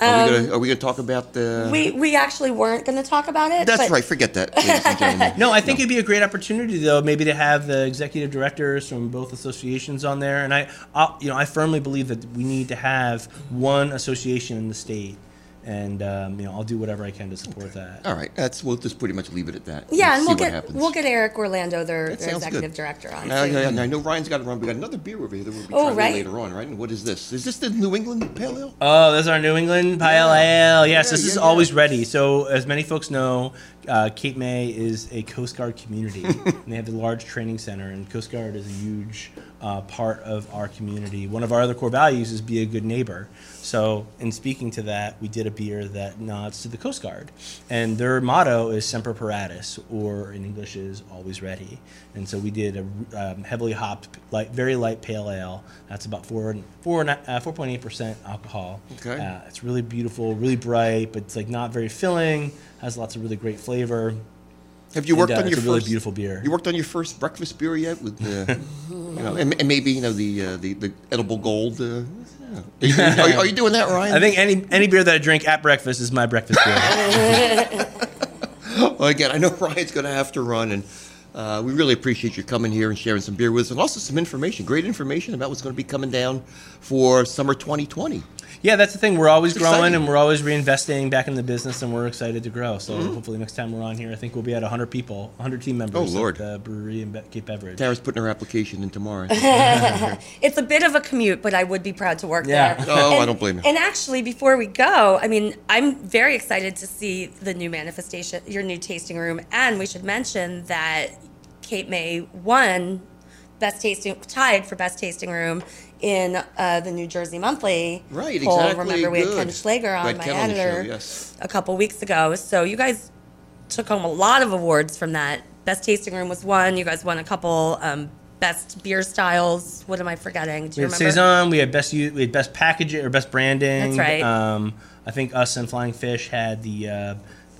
Are 0.00 0.24
we 0.24 0.30
gonna 0.30 0.54
Are 0.54 0.58
we 0.58 0.68
gonna 0.68 0.80
talk 0.80 0.98
about 0.98 1.32
the? 1.32 1.68
We 1.70 1.90
we 1.90 2.16
actually 2.16 2.50
weren't 2.50 2.84
going 2.84 3.00
to 3.02 3.08
talk 3.08 3.28
about 3.28 3.50
it. 3.50 3.66
That's 3.66 3.82
but 3.82 3.90
right. 3.90 4.04
Forget 4.04 4.34
that, 4.34 4.56
ladies 4.56 4.84
and 4.84 4.98
gentlemen. 4.98 5.32
No, 5.38 5.52
I 5.52 5.60
think 5.60 5.78
it'd 5.78 5.88
be 5.88 5.98
a 5.98 6.02
great 6.02 6.22
opportunity 6.22 6.78
though, 6.78 7.02
maybe 7.02 7.24
to 7.24 7.34
have 7.34 7.66
the 7.66 7.86
executive 7.86 8.30
directors 8.30 8.88
from 8.88 9.08
both 9.08 9.32
associations 9.32 10.04
on 10.04 10.18
there. 10.18 10.44
And 10.44 10.54
I, 10.54 10.68
I 10.94 11.14
you 11.20 11.28
know, 11.28 11.36
I 11.36 11.44
firmly 11.44 11.80
believe 11.80 12.08
that 12.08 12.24
we 12.32 12.44
need 12.44 12.68
to 12.68 12.76
have 12.76 13.26
one 13.50 13.92
association 13.92 14.56
in 14.56 14.68
the 14.68 14.74
state, 14.74 15.16
and 15.64 16.02
um, 16.02 16.38
you 16.40 16.46
know, 16.46 16.52
I'll 16.52 16.64
do 16.64 16.78
whatever 16.78 17.04
I 17.04 17.10
can 17.10 17.30
to 17.30 17.36
support 17.36 17.72
that. 17.74 18.04
All 18.06 18.14
right, 18.14 18.30
that's 18.34 18.62
we'll 18.64 18.76
just 18.76 18.98
pretty 18.98 19.14
much 19.14 19.30
leave 19.32 19.48
it 19.48 19.54
at 19.54 19.64
that. 19.66 19.86
Yeah, 19.90 20.14
and 20.14 20.22
see 20.22 20.26
we'll 20.26 20.34
what 20.34 20.38
get 20.38 20.52
happens. 20.52 20.74
we'll 20.74 20.90
get 20.92 21.04
Eric 21.04 21.38
Orlando, 21.38 21.84
their, 21.84 22.16
their 22.16 22.34
executive 22.34 22.70
good. 22.72 22.74
director, 22.76 23.12
on. 23.14 23.28
Now, 23.28 23.44
too. 23.44 23.52
yeah, 23.52 23.68
yeah, 23.70 23.82
I 23.82 23.86
know 23.86 23.98
Ryan's 24.00 24.28
got 24.28 24.38
to 24.38 24.44
run. 24.44 24.60
We 24.60 24.66
got 24.66 24.76
another 24.76 24.98
beer 24.98 25.22
over 25.22 25.34
here 25.34 25.44
that 25.44 25.50
we'll 25.52 25.66
be 25.66 25.74
Oh, 25.74 25.84
trying 25.86 25.96
right. 25.96 26.14
later 26.14 26.38
on, 26.40 26.52
right? 26.52 26.66
And 26.66 26.78
what 26.78 26.90
is 26.90 27.04
this? 27.04 27.32
Is 27.32 27.44
this 27.44 27.58
the 27.58 27.70
New 27.70 27.94
England 27.94 28.34
Pale 28.36 28.58
Ale? 28.58 28.74
Oh, 28.80 29.12
this 29.12 29.22
is 29.22 29.28
our 29.28 29.38
New 29.38 29.56
England 29.56 30.00
Pale 30.00 30.32
Ale. 30.32 30.86
Yes, 30.86 31.06
Yeah, 31.06 31.10
this 31.10 31.24
is 31.24 31.36
yeah, 31.36 31.42
always 31.42 31.72
ready. 31.72 32.04
So, 32.04 32.44
as 32.46 32.66
many 32.66 32.82
folks 32.82 33.10
know, 33.10 33.52
uh, 33.88 34.10
Cape 34.14 34.36
May 34.36 34.68
is 34.68 35.08
a 35.12 35.22
Coast 35.22 35.56
Guard 35.56 35.76
community, 35.76 36.24
and 36.24 36.44
they 36.66 36.76
have 36.76 36.88
a 36.88 36.92
large 36.92 37.24
training 37.24 37.58
center. 37.58 37.88
And 37.90 38.08
Coast 38.10 38.30
Guard 38.30 38.56
is 38.56 38.66
a 38.66 38.70
huge 38.70 39.30
uh, 39.62 39.80
part 39.82 40.20
of 40.20 40.52
our 40.52 40.68
community. 40.68 41.26
One 41.26 41.42
of 41.42 41.52
our 41.52 41.62
other 41.62 41.74
core 41.74 41.88
values 41.88 42.32
is 42.32 42.40
be 42.40 42.60
a 42.60 42.66
good 42.66 42.84
neighbor. 42.84 43.28
So, 43.62 44.06
in 44.18 44.32
speaking 44.32 44.72
to 44.72 44.82
that, 44.82 45.22
we 45.22 45.28
did 45.28 45.46
a 45.46 45.50
beer 45.50 45.84
that 45.84 46.18
nods 46.18 46.62
to 46.62 46.68
the 46.68 46.76
Coast 46.76 47.00
Guard, 47.00 47.30
and 47.70 47.96
their 47.96 48.20
motto 48.20 48.70
is 48.70 48.84
"Semper 48.84 49.14
Paratus," 49.14 49.78
or 49.90 50.32
in 50.32 50.44
English 50.44 50.74
is 50.74 51.04
"Always 51.12 51.42
Ready." 51.42 51.78
And 52.14 52.28
so, 52.28 52.38
we 52.38 52.50
did 52.50 52.76
a 52.76 52.80
um, 53.16 53.44
heavily 53.44 53.72
hopped, 53.72 54.08
light, 54.32 54.50
very 54.50 54.74
light 54.74 55.00
pale 55.00 55.30
ale. 55.30 55.62
That's 55.88 56.06
about 56.06 56.26
four, 56.26 56.56
four, 56.80 57.08
uh, 57.08 57.40
four 57.40 57.52
point 57.52 57.70
eight 57.70 57.80
percent 57.80 58.18
alcohol. 58.26 58.80
Okay. 58.98 59.24
Uh, 59.24 59.40
it's 59.46 59.62
really 59.62 59.82
beautiful, 59.82 60.34
really 60.34 60.56
bright, 60.56 61.12
but 61.12 61.22
it's 61.22 61.36
like 61.36 61.48
not 61.48 61.72
very 61.72 61.88
filling. 61.88 62.52
Has 62.80 62.98
lots 62.98 63.14
of 63.14 63.22
really 63.22 63.36
great 63.36 63.60
flavor. 63.60 64.16
Have 64.94 65.06
you 65.06 65.14
And, 65.14 65.20
worked 65.20 65.32
uh, 65.32 65.36
on 65.36 65.40
it's 65.46 65.50
your 65.50 65.58
a 65.60 65.62
really 65.62 65.80
first 65.80 65.86
beautiful 65.86 66.12
beer. 66.12 66.40
You 66.44 66.50
worked 66.50 66.66
on 66.68 66.74
your 66.74 66.84
first 66.84 67.18
breakfast 67.18 67.58
beer 67.58 67.76
yet? 67.76 68.00
With 68.02 68.18
the, 68.18 68.60
you 68.90 69.22
know, 69.22 69.36
and, 69.36 69.54
and 69.58 69.66
maybe 69.68 69.92
you 69.92 70.02
know 70.02 70.12
the 70.12 70.46
uh, 70.46 70.56
the, 70.58 70.74
the 70.74 70.92
edible 71.10 71.38
gold. 71.38 71.80
Uh, 71.80 72.02
are, 72.82 72.86
you, 72.86 72.94
are, 73.02 73.28
you, 73.28 73.38
are 73.38 73.46
you 73.46 73.52
doing 73.52 73.72
that, 73.72 73.88
Ryan? 73.88 74.14
I 74.14 74.20
think 74.20 74.36
any 74.36 74.66
any 74.70 74.86
beer 74.86 75.02
that 75.02 75.14
I 75.14 75.18
drink 75.18 75.48
at 75.48 75.62
breakfast 75.62 76.00
is 76.00 76.12
my 76.12 76.26
breakfast 76.26 76.60
beer. 76.64 77.86
Well, 78.74 79.08
again, 79.10 79.30
I 79.32 79.38
know 79.38 79.50
Ryan's 79.50 79.90
going 79.90 80.06
to 80.06 80.12
have 80.12 80.32
to 80.32 80.42
run, 80.42 80.70
and 80.72 80.84
uh, 81.34 81.60
we 81.64 81.72
really 81.72 81.92
appreciate 81.92 82.36
you 82.36 82.42
coming 82.42 82.70
here 82.72 82.88
and 82.88 82.98
sharing 82.98 83.20
some 83.20 83.34
beer 83.34 83.52
with 83.52 83.66
us, 83.66 83.70
and 83.70 83.80
also 83.80 83.98
some 84.00 84.16
information, 84.16 84.64
great 84.64 84.84
information 84.84 85.34
about 85.34 85.48
what's 85.50 85.60
going 85.60 85.74
to 85.74 85.76
be 85.76 85.82
coming 85.84 86.10
down 86.10 86.40
for 86.80 87.24
summer 87.24 87.52
2020. 87.52 88.22
Yeah, 88.62 88.76
that's 88.76 88.92
the 88.92 88.98
thing. 88.98 89.18
We're 89.18 89.28
always 89.28 89.52
It's 89.52 89.60
growing 89.60 89.76
exciting. 89.78 89.94
and 89.96 90.08
we're 90.08 90.16
always 90.16 90.40
reinvesting 90.42 91.10
back 91.10 91.26
in 91.28 91.34
the 91.34 91.42
business, 91.42 91.82
and 91.82 91.92
we're 91.92 92.06
excited 92.06 92.42
to 92.44 92.50
grow. 92.50 92.78
So 92.78 92.94
Mm-hmm. 92.94 93.14
hopefully 93.14 93.38
next 93.38 93.56
time 93.56 93.72
we're 93.72 93.82
on 93.82 93.96
here, 93.96 94.12
I 94.12 94.14
think 94.14 94.34
we'll 94.34 94.42
be 94.44 94.54
at 94.54 94.62
100 94.62 94.86
people, 94.86 95.32
100 95.36 95.62
team 95.62 95.78
members. 95.78 96.14
Oh, 96.14 96.18
Lord. 96.18 96.40
At 96.40 96.52
the 96.52 96.58
brewery 96.60 97.02
in 97.02 97.12
Be- 97.12 97.20
Cape 97.30 97.46
Beverage. 97.46 97.78
Tara's 97.78 97.98
putting 98.00 98.22
her 98.22 98.28
application 98.28 98.82
in 98.82 98.90
tomorrow. 98.90 99.26
It's 100.42 100.56
a 100.58 100.62
bit 100.62 100.82
of 100.82 100.94
a 100.94 101.00
commute, 101.00 101.42
but 101.42 101.54
I 101.54 101.64
would 101.64 101.82
be 101.82 101.92
proud 101.92 102.18
to 102.20 102.26
work 102.26 102.46
Yeah. 102.46 102.74
there. 102.74 102.86
Oh, 102.88 103.18
I 103.18 103.26
don't 103.26 103.38
blame 103.38 103.56
you. 103.56 103.62
And 103.64 103.76
actually, 103.76 104.22
before 104.22 104.56
we 104.56 104.66
go, 104.66 105.18
I 105.20 105.28
mean, 105.28 105.54
I'm 105.68 105.96
very 105.96 106.34
excited 106.34 106.76
to 106.76 106.86
see 106.86 107.26
the 107.26 107.54
new 107.54 107.70
manifestation, 107.70 108.42
your 108.46 108.62
new 108.62 108.78
tasting 108.78 109.16
room, 109.18 109.40
and 109.50 109.78
we 109.78 109.86
should 109.86 110.04
mention 110.04 110.64
that 110.64 111.08
Cape 111.62 111.88
May 111.88 112.20
won 112.32 113.02
best 113.58 113.80
tasting, 113.80 114.16
tied 114.22 114.66
for 114.66 114.74
best 114.76 114.98
tasting 114.98 115.30
room 115.30 115.62
in 116.02 116.36
uh, 116.58 116.80
the 116.80 116.90
New 116.90 117.06
Jersey 117.06 117.38
Monthly. 117.38 118.04
Right, 118.10 118.42
poll. 118.42 118.58
exactly, 118.60 118.84
Remember, 118.84 119.10
we 119.10 119.20
had 119.20 119.28
good. 119.28 119.36
Ken 119.38 119.50
Schlager 119.50 119.94
on, 119.94 120.04
Right, 120.04 120.16
my 120.18 120.24
Ken 120.24 120.50
on 120.50 120.54
show, 120.56 120.60
editor, 120.62 120.82
yes. 120.82 121.36
a 121.40 121.48
couple 121.48 121.76
weeks 121.76 122.02
ago. 122.02 122.34
So 122.34 122.64
you 122.64 122.76
guys 122.76 123.10
took 123.68 123.88
home 123.88 124.04
a 124.04 124.12
lot 124.12 124.42
of 124.42 124.52
awards 124.52 124.98
from 124.98 125.12
that. 125.12 125.42
Best 125.64 125.84
tasting 125.84 126.14
room 126.14 126.28
was 126.28 126.44
one. 126.44 126.76
You 126.76 126.84
guys 126.84 127.04
won 127.04 127.18
a 127.18 127.24
couple. 127.24 127.78
Um, 127.80 128.10
best 128.40 128.82
beer 128.82 129.02
styles. 129.04 129.84
What 129.86 130.00
am 130.00 130.08
I 130.08 130.16
forgetting? 130.16 130.68
Do 130.68 130.80
We 130.80 130.82
you 130.82 130.88
had 130.90 130.98
remember? 131.00 131.12
saison. 131.12 131.50
We 131.50 131.58
had 131.58 131.70
best 131.70 131.92
u- 131.92 132.12
we 132.12 132.22
had 132.22 132.32
best 132.32 132.52
packaging 132.52 133.04
or 133.04 133.08
best 133.08 133.30
branding. 133.30 133.96
That's 133.96 133.98
right. 133.98 134.22
Um, 134.22 134.74
I 135.06 135.12
think 135.12 135.32
us 135.34 135.56
and 135.56 135.70
Flying 135.70 135.92
Fish 135.92 136.28
had 136.28 136.64
the 136.64 136.88
uh, 136.88 137.14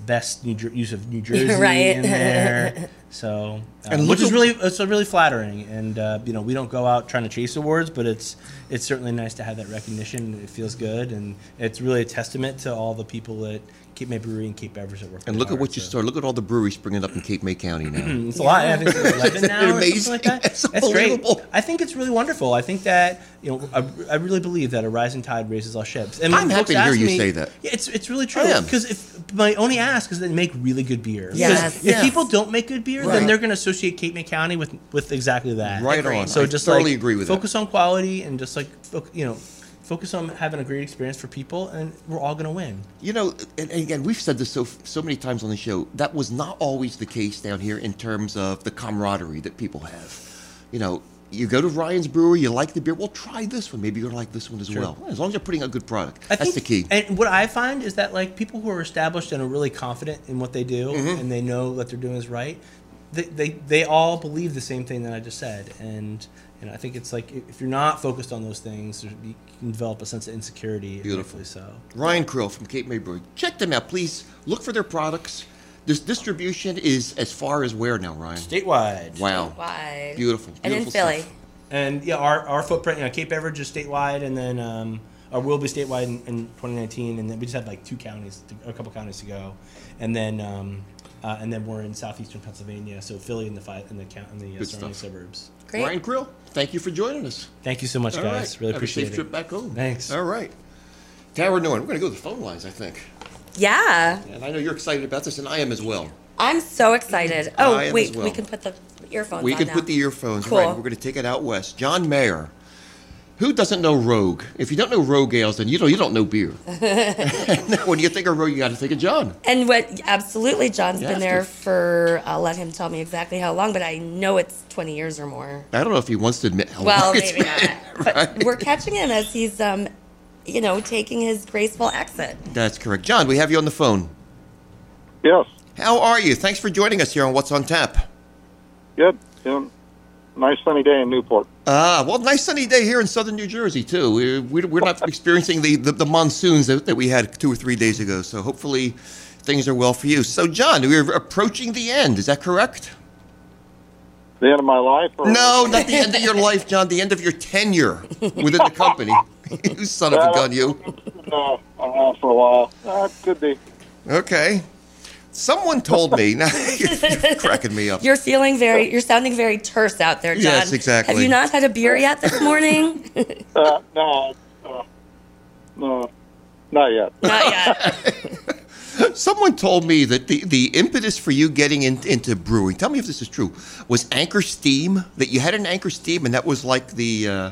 best 0.05 0.43
New 0.45 0.53
Jer- 0.55 0.69
use 0.73 0.91
of 0.91 1.07
New 1.07 1.21
Jersey 1.27 1.45
Right. 1.61 1.95
in 1.95 2.01
there. 2.01 2.89
So, 3.13 3.61
uh, 3.85 3.89
And 3.91 4.09
which 4.09 4.21
is 4.21 4.31
really 4.31 4.49
it's 4.49 4.79
really 4.79 5.05
flattering. 5.05 5.67
And 5.69 5.99
uh, 5.99 6.19
you 6.25 6.33
know, 6.33 6.41
we 6.41 6.55
don't 6.55 6.69
go 6.69 6.87
out 6.87 7.07
trying 7.07 7.21
to 7.23 7.29
chase 7.29 7.55
awards, 7.55 7.91
but 7.91 8.07
it's 8.07 8.37
it's 8.71 8.83
certainly 8.83 9.11
nice 9.11 9.35
to 9.35 9.43
have 9.43 9.57
that 9.57 9.69
recognition. 9.69 10.41
It 10.41 10.49
feels 10.49 10.73
good, 10.73 11.11
and 11.11 11.35
it's 11.59 11.79
really 11.79 12.01
a 12.01 12.05
testament 12.05 12.57
to 12.61 12.73
all 12.73 12.95
the 12.95 13.05
people 13.05 13.45
at 13.45 13.61
Cape 13.95 14.09
May 14.09 14.17
Brewery 14.17 14.45
and 14.47 14.57
Cape 14.57 14.73
Beverage 14.73 15.01
that 15.01 15.11
work. 15.11 15.21
And 15.27 15.37
look 15.37 15.47
at 15.47 15.51
hard, 15.51 15.59
what 15.61 15.75
you 15.75 15.81
so. 15.81 15.89
started. 15.89 16.05
Look 16.07 16.17
at 16.17 16.23
all 16.23 16.33
the 16.33 16.41
breweries 16.41 16.73
springing 16.73 17.03
up 17.03 17.11
in 17.15 17.21
Cape 17.21 17.43
May 17.43 17.55
County 17.55 17.85
now. 17.89 18.03
It's 18.29 18.39
a 18.39 18.43
lot. 18.43 18.65
I 18.65 18.77
think 18.77 18.89
it's 18.89 18.99
11 19.15 19.41
now 19.43 19.69
or 19.73 19.77
amazing? 19.77 20.11
like 20.13 20.23
that. 20.23 20.45
It's 20.45 20.63
That's 20.69 20.91
great. 20.91 21.23
I 21.51 21.61
think 21.61 21.81
it's 21.81 21.95
really 21.95 22.09
wonderful. 22.09 22.53
I 22.53 22.61
think 22.61 22.83
that 22.83 23.21
you 23.41 23.51
know, 23.51 23.69
I, 23.73 23.83
I 24.09 24.15
really 24.15 24.39
believe 24.39 24.71
that 24.71 24.83
a 24.85 24.89
rising 24.89 25.21
tide 25.21 25.49
raises 25.49 25.75
all 25.75 25.83
ships. 25.83 26.19
And 26.19 26.33
I'm 26.33 26.47
when 26.47 26.55
happy 26.57 26.73
to 26.73 26.81
hear 26.83 26.93
you 26.93 27.05
me- 27.07 27.17
say 27.17 27.31
that. 27.31 27.49
Yeah, 27.61 27.71
it's 27.73 27.87
it's 27.87 28.09
really 28.09 28.25
true. 28.25 28.43
Because 28.61 28.85
if 28.89 29.33
my 29.33 29.53
only 29.55 29.77
ask 29.79 30.11
is 30.11 30.19
that 30.19 30.27
they 30.29 30.33
make 30.33 30.51
really 30.57 30.83
good 30.83 31.03
beer. 31.03 31.27
Because 31.27 31.39
Yes. 31.39 31.77
If 31.77 31.83
Yes. 31.83 32.03
people 32.03 32.25
don't 32.25 32.51
make 32.51 32.67
good 32.67 32.83
beer, 32.83 33.03
Right. 33.03 33.13
then 33.13 33.27
they're 33.27 33.37
going 33.37 33.49
to 33.49 33.53
associate 33.55 33.97
Cape 33.97 34.13
May 34.13 34.23
County 34.23 34.55
with 34.55 34.73
with 34.91 35.11
exactly 35.11 35.53
that. 35.55 35.83
Right 35.83 36.05
on. 36.05 36.27
So 36.27 36.41
I 36.43 36.45
just 36.45 36.65
thoroughly 36.65 36.91
like 36.91 36.99
agree 36.99 37.15
with 37.15 37.27
that. 37.27 37.35
focus 37.35 37.53
on 37.55 37.67
quality 37.67 38.23
and 38.23 38.39
just 38.39 38.55
like 38.55 38.67
you 39.13 39.25
know. 39.25 39.37
Focus 39.93 40.15
on 40.15 40.29
having 40.29 40.59
a 40.59 40.63
great 40.63 40.81
experience 40.81 41.21
for 41.21 41.27
people, 41.27 41.67
and 41.69 41.93
we're 42.07 42.19
all 42.19 42.33
going 42.33 42.45
to 42.45 42.49
win. 42.51 42.81
You 42.99 43.13
know, 43.13 43.35
and, 43.59 43.69
and 43.69 43.79
again, 43.83 44.01
we've 44.01 44.19
said 44.19 44.39
this 44.39 44.49
so 44.49 44.63
so 44.83 45.03
many 45.03 45.15
times 45.15 45.43
on 45.43 45.51
the 45.51 45.55
show. 45.55 45.87
That 45.93 46.15
was 46.15 46.31
not 46.31 46.57
always 46.59 46.97
the 46.97 47.05
case 47.05 47.39
down 47.41 47.59
here 47.59 47.77
in 47.77 47.93
terms 47.93 48.35
of 48.35 48.63
the 48.63 48.71
camaraderie 48.71 49.41
that 49.41 49.55
people 49.55 49.81
have. 49.81 50.11
You 50.71 50.79
know, 50.79 51.03
you 51.29 51.45
go 51.45 51.61
to 51.61 51.67
Ryan's 51.67 52.07
Brewery, 52.07 52.39
you 52.39 52.49
like 52.49 52.73
the 52.73 52.81
beer. 52.81 52.95
Well, 52.95 53.09
try 53.09 53.45
this 53.45 53.71
one. 53.71 53.83
Maybe 53.83 53.99
you're 53.99 54.09
gonna 54.09 54.17
like 54.17 54.31
this 54.31 54.49
one 54.49 54.59
as 54.61 54.73
well. 54.73 54.97
As 55.07 55.19
long 55.19 55.27
as 55.27 55.33
you're 55.35 55.41
putting 55.41 55.61
out 55.61 55.69
good 55.69 55.85
product, 55.85 56.23
I 56.31 56.37
that's 56.37 56.53
think, 56.55 56.65
the 56.65 56.83
key. 56.83 56.87
And 56.89 57.15
what 57.15 57.27
I 57.27 57.45
find 57.45 57.83
is 57.83 57.93
that 57.93 58.15
like 58.15 58.35
people 58.35 58.61
who 58.61 58.71
are 58.71 58.81
established 58.81 59.31
and 59.31 59.43
are 59.43 59.47
really 59.47 59.69
confident 59.69 60.21
in 60.27 60.39
what 60.39 60.53
they 60.53 60.63
do 60.63 60.87
Mm-hmm. 60.87 61.19
and 61.19 61.31
they 61.31 61.41
know 61.41 61.75
that 61.75 61.89
they're 61.89 61.99
doing 61.99 62.15
is 62.15 62.27
right, 62.27 62.57
they, 63.11 63.23
they 63.23 63.49
they 63.67 63.83
all 63.83 64.17
believe 64.17 64.55
the 64.55 64.61
same 64.61 64.85
thing 64.85 65.03
that 65.03 65.13
I 65.13 65.19
just 65.19 65.37
said. 65.37 65.71
And 65.79 66.25
you 66.63 66.69
know, 66.69 66.73
I 66.73 66.77
think 66.77 66.95
it's 66.95 67.11
like 67.11 67.29
if 67.49 67.59
you're 67.59 67.69
not 67.69 68.01
focused 68.01 68.31
on 68.31 68.41
those 68.41 68.61
things, 68.61 69.03
you 69.03 69.35
can 69.59 69.71
develop 69.71 70.01
a 70.01 70.05
sense 70.05 70.29
of 70.29 70.33
insecurity. 70.33 71.01
Beautifully 71.01 71.43
So 71.43 71.61
Ryan 71.93 72.23
Krill 72.23 72.49
from 72.49 72.67
Cape 72.67 72.87
May 72.87 72.99
Brewery. 72.99 73.19
Check 73.35 73.57
them 73.57 73.73
out, 73.73 73.89
please. 73.89 74.23
Look 74.45 74.63
for 74.63 74.71
their 74.71 74.83
products. 74.83 75.45
This 75.85 75.99
distribution 75.99 76.77
is 76.77 77.15
as 77.17 77.33
far 77.33 77.65
as 77.65 77.75
where 77.75 77.97
now, 77.97 78.13
Ryan? 78.13 78.37
statewide. 78.37 79.19
Wow. 79.19 79.53
Wide. 79.57 80.13
Beautiful. 80.15 80.53
And 80.63 80.71
in 80.71 80.83
beautiful 80.83 80.91
Philly. 81.01 81.19
stuff. 81.23 81.33
And 81.69 82.01
yeah, 82.05 82.15
our, 82.15 82.47
our 82.47 82.63
footprint, 82.63 82.99
you 82.99 83.03
know, 83.03 83.11
Cape 83.11 83.27
Beverage 83.27 83.59
is 83.59 83.69
statewide, 83.69 84.23
and 84.23 84.37
then 84.37 84.57
um, 84.57 85.01
or 85.33 85.41
will 85.41 85.57
be 85.57 85.67
statewide 85.67 86.03
in, 86.03 86.21
in 86.27 86.45
2019, 86.61 87.19
and 87.19 87.29
then 87.29 87.39
we 87.41 87.45
just 87.45 87.55
had 87.55 87.67
like 87.67 87.83
two 87.83 87.97
counties, 87.97 88.41
to, 88.47 88.69
a 88.69 88.71
couple 88.71 88.89
counties 88.93 89.19
to 89.19 89.25
go, 89.25 89.53
and 89.99 90.15
then 90.15 90.39
um, 90.39 90.85
uh, 91.23 91.37
and 91.39 91.51
then 91.51 91.65
we're 91.65 91.81
in 91.81 91.93
southeastern 91.93 92.41
Pennsylvania, 92.41 93.01
so 93.01 93.17
Philly 93.17 93.47
in 93.47 93.55
the 93.55 93.61
five 93.61 93.89
in 93.91 93.97
the 93.97 94.05
count 94.05 94.27
in 94.33 94.39
the 94.39 94.59
uh, 94.59 94.63
surrounding 94.63 94.93
stuff. 94.93 95.11
suburbs. 95.11 95.49
Great. 95.67 95.83
Ryan 95.83 95.99
Krill, 96.01 96.27
thank 96.47 96.73
you 96.73 96.79
for 96.79 96.91
joining 96.91 97.25
us. 97.25 97.47
Thank 97.63 97.81
you 97.81 97.87
so 97.87 97.99
much, 97.99 98.17
All 98.17 98.23
guys. 98.23 98.33
right. 98.55 98.59
Really 98.61 98.73
Have 98.73 98.79
appreciate 98.79 99.03
a 99.03 99.07
safe 99.07 99.13
it. 99.13 99.15
trip 99.15 99.31
back 99.31 99.49
home. 99.49 99.71
Thanks. 99.73 100.11
All 100.11 100.23
right. 100.23 100.51
Tara 101.33 101.59
Nguyen, 101.59 101.63
we're 101.71 101.79
going 101.87 101.89
to 101.95 101.99
go 101.99 102.09
to 102.09 102.15
the 102.15 102.21
phone 102.21 102.41
lines, 102.41 102.65
I 102.65 102.69
think. 102.69 103.01
Yeah. 103.55 104.21
And 104.31 104.43
I 104.45 104.51
know 104.51 104.59
you're 104.59 104.73
excited 104.73 105.03
about 105.03 105.23
this, 105.23 105.39
and 105.39 105.47
I 105.47 105.57
am 105.59 105.71
as 105.71 105.81
well. 105.81 106.11
I'm 106.37 106.59
so 106.59 106.93
excited. 106.93 107.53
Oh, 107.57 107.77
wait, 107.91 108.15
well. 108.15 108.25
we 108.25 108.31
can 108.31 108.45
put 108.45 108.61
the 108.61 108.73
earphones 109.11 109.43
We 109.43 109.53
on 109.53 109.57
can 109.59 109.67
now. 109.67 109.73
put 109.73 109.85
the 109.87 109.95
earphones 109.95 110.45
Cool. 110.45 110.57
right. 110.59 110.67
We're 110.67 110.83
going 110.83 110.95
to 110.95 110.99
take 110.99 111.15
it 111.15 111.25
out 111.25 111.43
west. 111.43 111.77
John 111.77 112.05
Maier. 112.05 112.49
Who 113.43 113.51
doesn't 113.51 113.81
know 113.81 113.93
Rogue? 113.93 114.41
If 114.57 114.71
you 114.71 114.77
don't 114.77 114.89
know 114.89 115.01
Rogue 115.01 115.33
ales, 115.33 115.57
then 115.57 115.67
you 115.67 115.77
don't 115.77 115.89
you 115.89 115.97
don't 115.97 116.13
know 116.13 116.23
beer. 116.23 116.47
when 117.85 117.99
you 117.99 118.07
think 118.07 118.25
of 118.25 118.37
Rogue, 118.37 118.51
you 118.51 118.57
got 118.57 118.69
to 118.69 118.77
think 118.77 118.93
of 118.93 118.99
John. 118.99 119.35
And 119.43 119.67
what 119.67 119.99
absolutely 120.05 120.69
John's 120.69 121.01
You 121.01 121.09
been 121.09 121.19
there 121.19 121.39
to. 121.39 121.43
for 121.43 122.21
I'll 122.23 122.39
let 122.39 122.55
him 122.55 122.71
tell 122.71 122.87
me 122.87 123.01
exactly 123.01 123.39
how 123.39 123.51
long, 123.51 123.73
but 123.73 123.81
I 123.81 123.97
know 123.97 124.37
it's 124.37 124.63
20 124.69 124.95
years 124.95 125.19
or 125.19 125.25
more. 125.25 125.65
I 125.73 125.83
don't 125.83 125.91
know 125.91 125.99
if 125.99 126.07
he 126.07 126.15
wants 126.15 126.39
to 126.39 126.47
admit 126.47 126.69
how 126.69 126.83
Well, 126.83 127.07
long 127.07 127.17
it's 127.17 127.33
maybe 127.33 127.43
been, 127.43 127.65
not. 127.67 127.79
But 128.05 128.15
right? 128.15 128.43
we're 128.45 128.55
catching 128.55 128.95
him 128.95 129.11
as 129.11 129.33
he's 129.33 129.59
um 129.59 129.89
you 130.45 130.61
know, 130.61 130.79
taking 130.79 131.19
his 131.19 131.45
graceful 131.45 131.89
exit. 131.89 132.37
That's 132.53 132.77
correct. 132.77 133.03
John, 133.03 133.27
we 133.27 133.35
have 133.35 133.51
you 133.51 133.57
on 133.57 133.65
the 133.65 133.71
phone. 133.71 134.09
Yes, 135.21 135.47
How 135.75 135.99
are 135.99 136.21
you? 136.21 136.33
Thanks 136.35 136.61
for 136.61 136.69
joining 136.69 137.01
us 137.01 137.11
here 137.13 137.25
on 137.25 137.33
What's 137.33 137.51
on 137.51 137.65
Tap. 137.65 138.09
good. 138.95 139.17
Yeah. 139.43 139.65
Nice 140.35 140.57
sunny 140.63 140.81
day 140.81 141.01
in 141.01 141.09
Newport. 141.09 141.47
Ah, 141.67 142.03
well, 142.07 142.17
nice 142.17 142.43
sunny 142.43 142.65
day 142.65 142.83
here 142.83 142.99
in 142.99 143.05
southern 143.05 143.35
New 143.35 143.45
Jersey 143.45 143.83
too. 143.83 144.13
We, 144.13 144.39
we, 144.39 144.65
we're 144.65 144.79
not 144.79 145.07
experiencing 145.07 145.61
the, 145.61 145.75
the, 145.75 145.91
the 145.91 146.05
monsoons 146.05 146.67
that, 146.67 146.85
that 146.87 146.95
we 146.95 147.07
had 147.07 147.39
two 147.39 147.51
or 147.51 147.55
three 147.55 147.75
days 147.75 147.99
ago, 147.99 148.21
so 148.23 148.41
hopefully 148.41 148.89
things 149.43 149.67
are 149.67 149.75
well 149.75 149.93
for 149.93 150.07
you. 150.07 150.23
So, 150.23 150.47
John, 150.47 150.81
we're 150.81 151.11
approaching 151.13 151.73
the 151.73 151.91
end. 151.91 152.17
Is 152.17 152.25
that 152.25 152.41
correct? 152.41 152.91
The 154.39 154.49
end 154.49 154.59
of 154.59 154.65
my 154.65 154.79
life? 154.79 155.11
Or 155.17 155.27
No, 155.27 155.67
not 155.69 155.85
the 155.87 155.95
end 155.95 156.15
of 156.15 156.21
your 156.21 156.35
life, 156.35 156.67
John. 156.67 156.87
The 156.87 156.99
end 156.99 157.11
of 157.11 157.21
your 157.21 157.31
tenure 157.31 158.03
within 158.19 158.59
the 158.63 158.73
company. 158.73 159.13
you 159.63 159.85
son 159.85 160.13
of 160.13 160.19
a 160.19 160.33
gun, 160.33 160.51
you. 160.51 160.81
uh, 161.31 161.57
around 161.79 162.17
for 162.17 162.31
a 162.31 162.33
while. 162.33 162.71
Uh, 162.85 163.07
could 163.21 163.39
be. 163.39 163.57
Okay. 164.07 164.61
Someone 165.33 165.81
told 165.81 166.15
me. 166.15 166.35
Now 166.43 166.47
you're 166.77 167.35
cracking 167.37 167.75
me 167.75 167.89
up. 167.89 168.03
You're 168.03 168.15
feeling 168.15 168.57
very, 168.57 168.91
you're 168.91 169.01
sounding 169.01 169.35
very 169.35 169.57
terse 169.57 169.99
out 169.99 170.21
there, 170.21 170.35
John. 170.35 170.43
Yes, 170.43 170.71
exactly. 170.71 171.13
Have 171.13 171.23
you 171.23 171.29
not 171.29 171.49
had 171.49 171.63
a 171.63 171.69
beer 171.69 171.95
yet 171.95 172.21
this 172.21 172.41
morning? 172.41 173.09
Uh, 173.55 173.81
no, 173.95 174.33
uh, 174.65 174.83
no, 175.75 176.09
not 176.71 176.87
yet. 176.87 177.13
not 177.21 177.45
yet. 177.45 179.15
Someone 179.15 179.55
told 179.55 179.85
me 179.85 180.05
that 180.05 180.27
the, 180.27 180.43
the 180.45 180.71
impetus 180.73 181.19
for 181.19 181.29
you 181.29 181.49
getting 181.49 181.83
in, 181.83 181.99
into 182.07 182.35
brewing, 182.35 182.75
tell 182.75 182.89
me 182.89 182.97
if 182.97 183.05
this 183.05 183.21
is 183.21 183.27
true, 183.27 183.53
was 183.87 184.07
Anchor 184.11 184.41
Steam. 184.41 185.05
That 185.17 185.29
you 185.29 185.39
had 185.39 185.53
an 185.53 185.67
Anchor 185.67 185.91
Steam, 185.91 186.25
and 186.25 186.33
that 186.33 186.45
was 186.45 186.65
like 186.65 186.87
the 186.93 187.27
uh, 187.27 187.51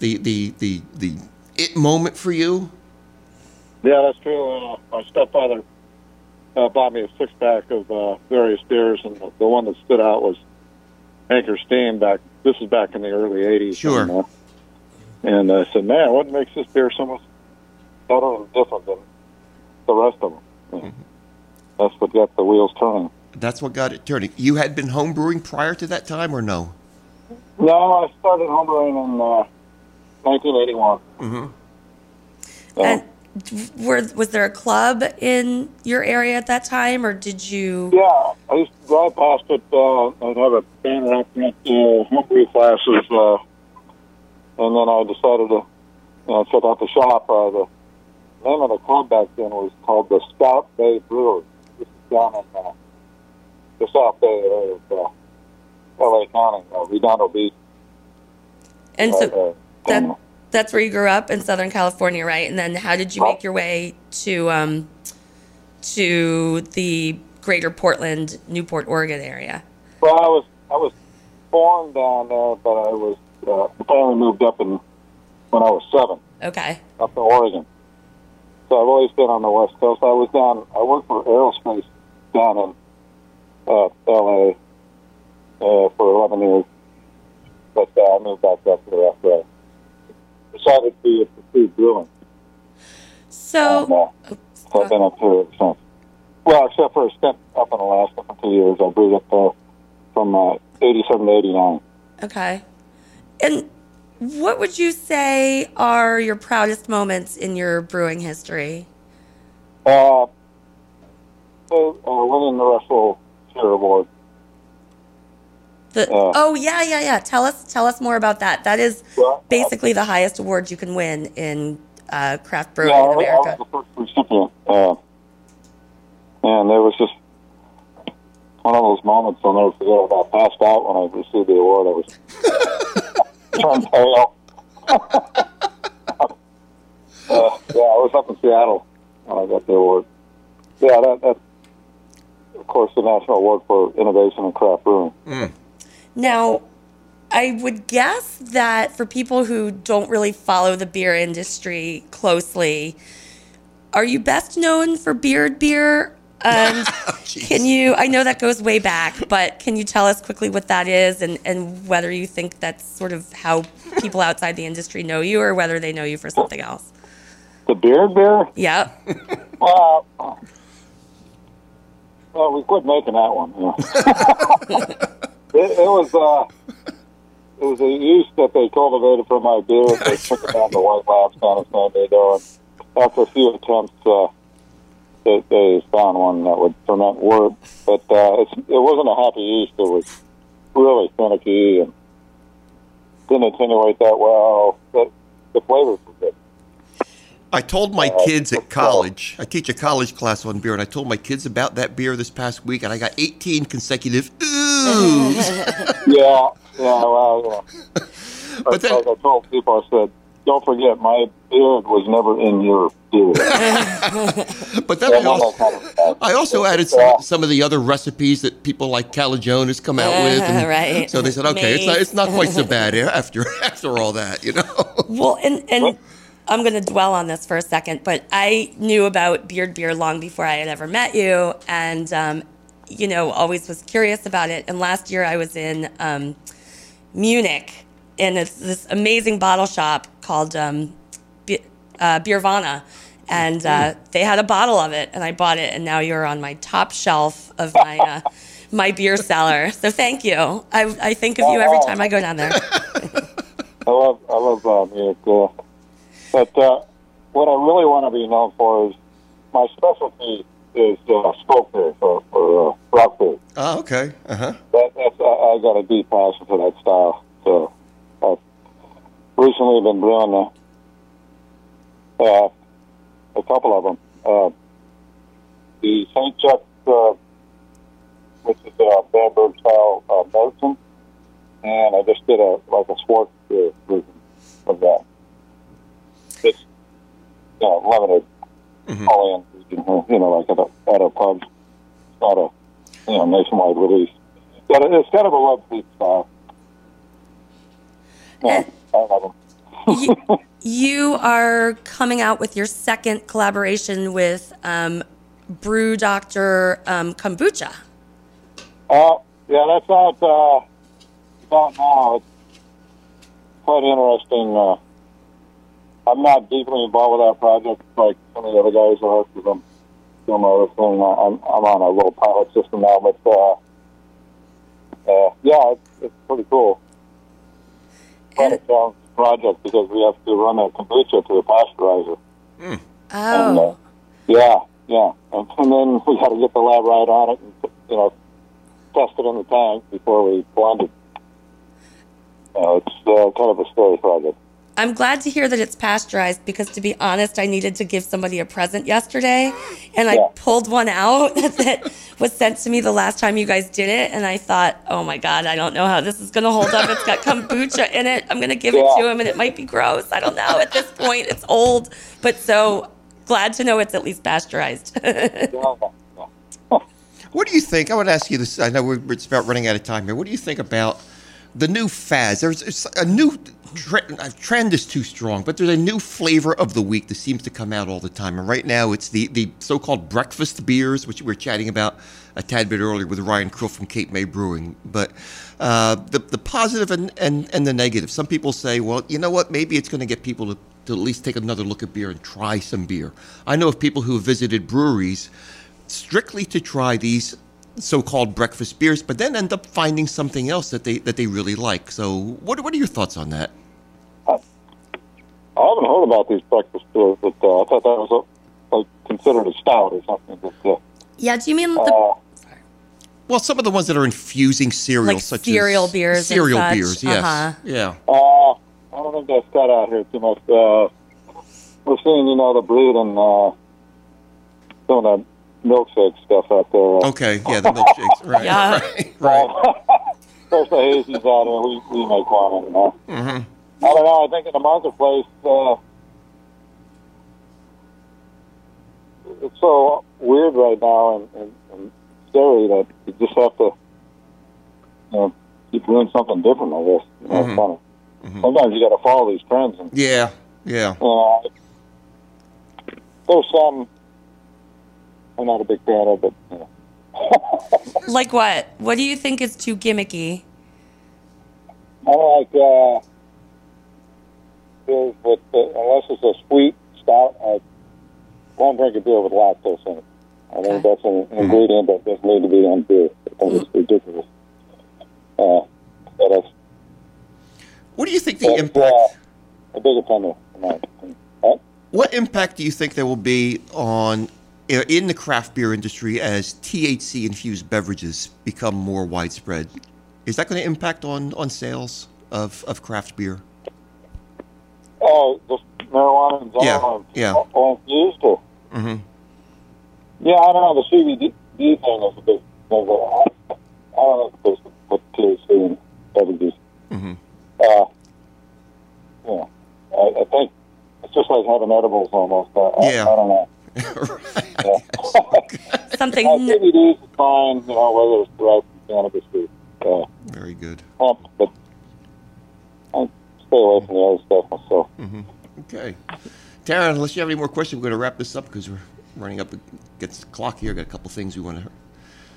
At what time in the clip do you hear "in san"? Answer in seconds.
181.58-181.90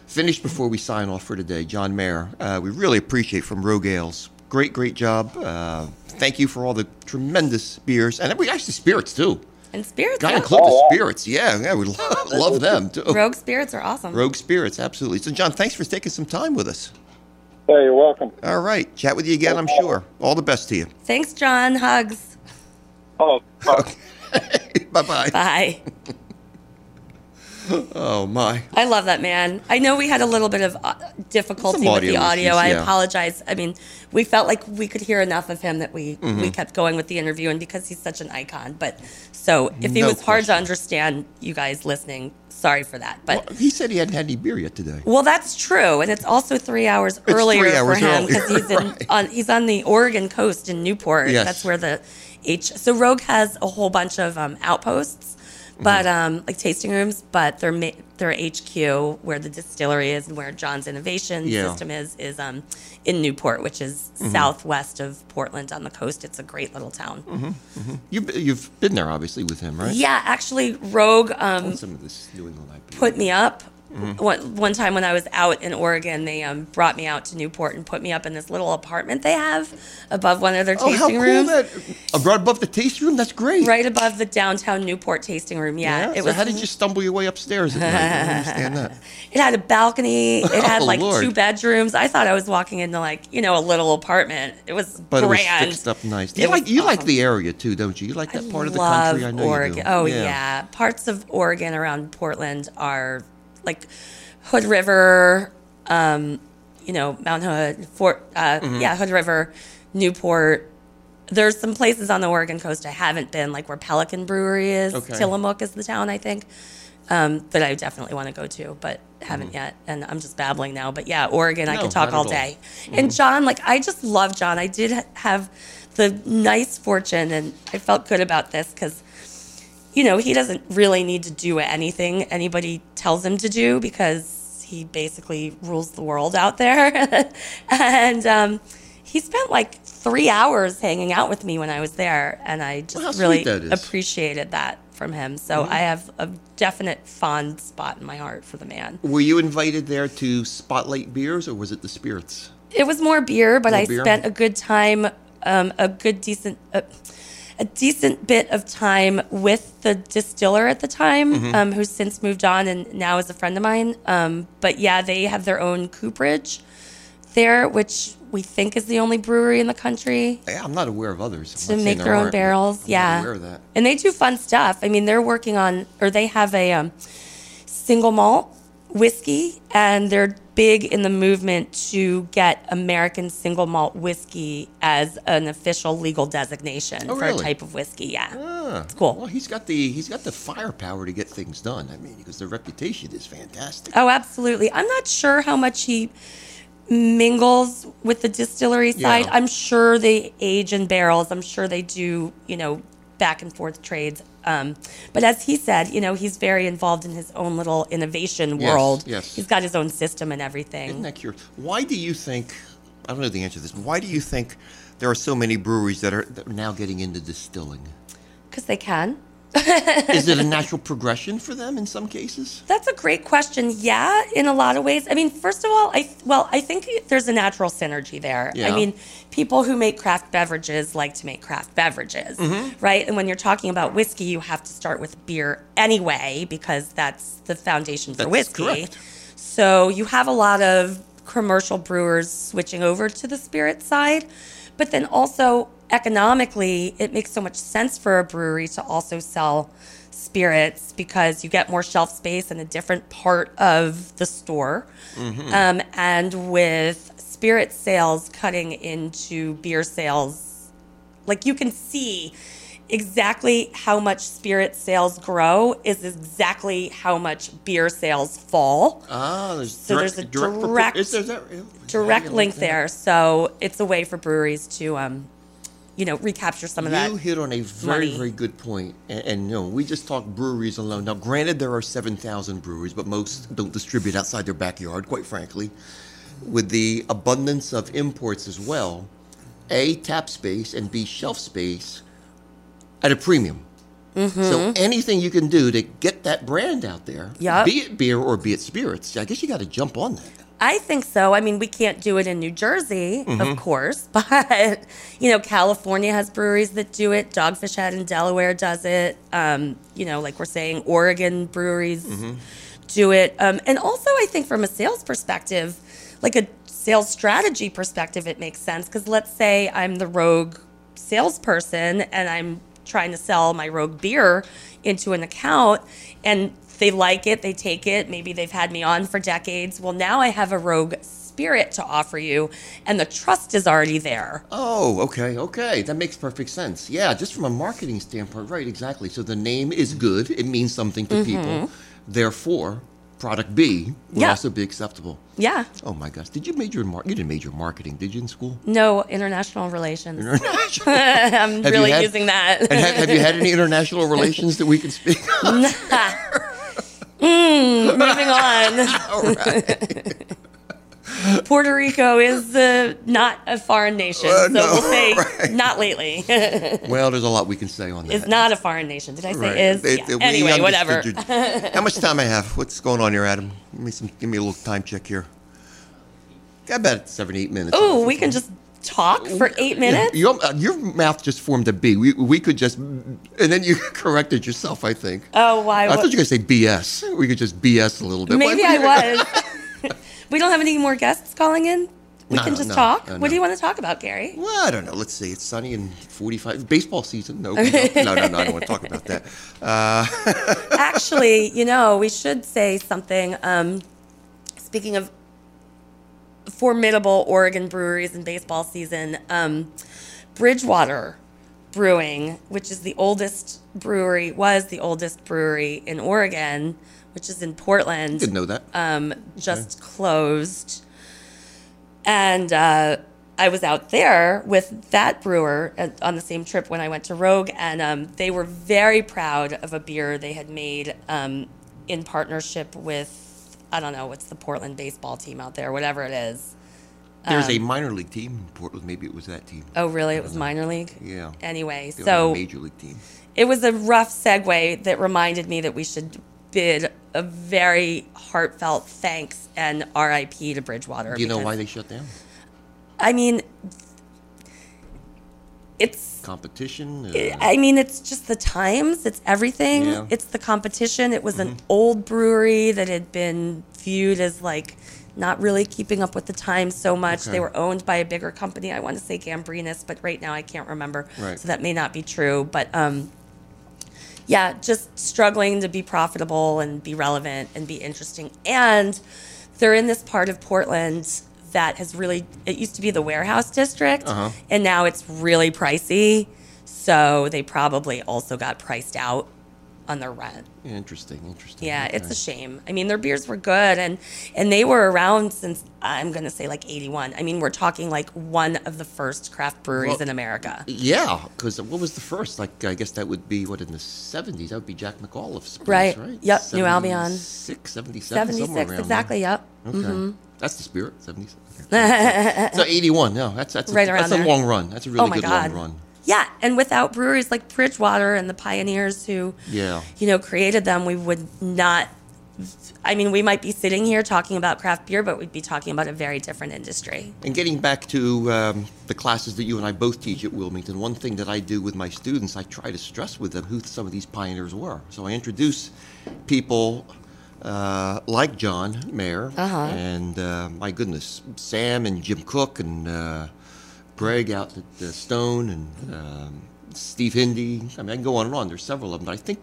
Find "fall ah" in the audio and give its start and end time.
268.38-269.56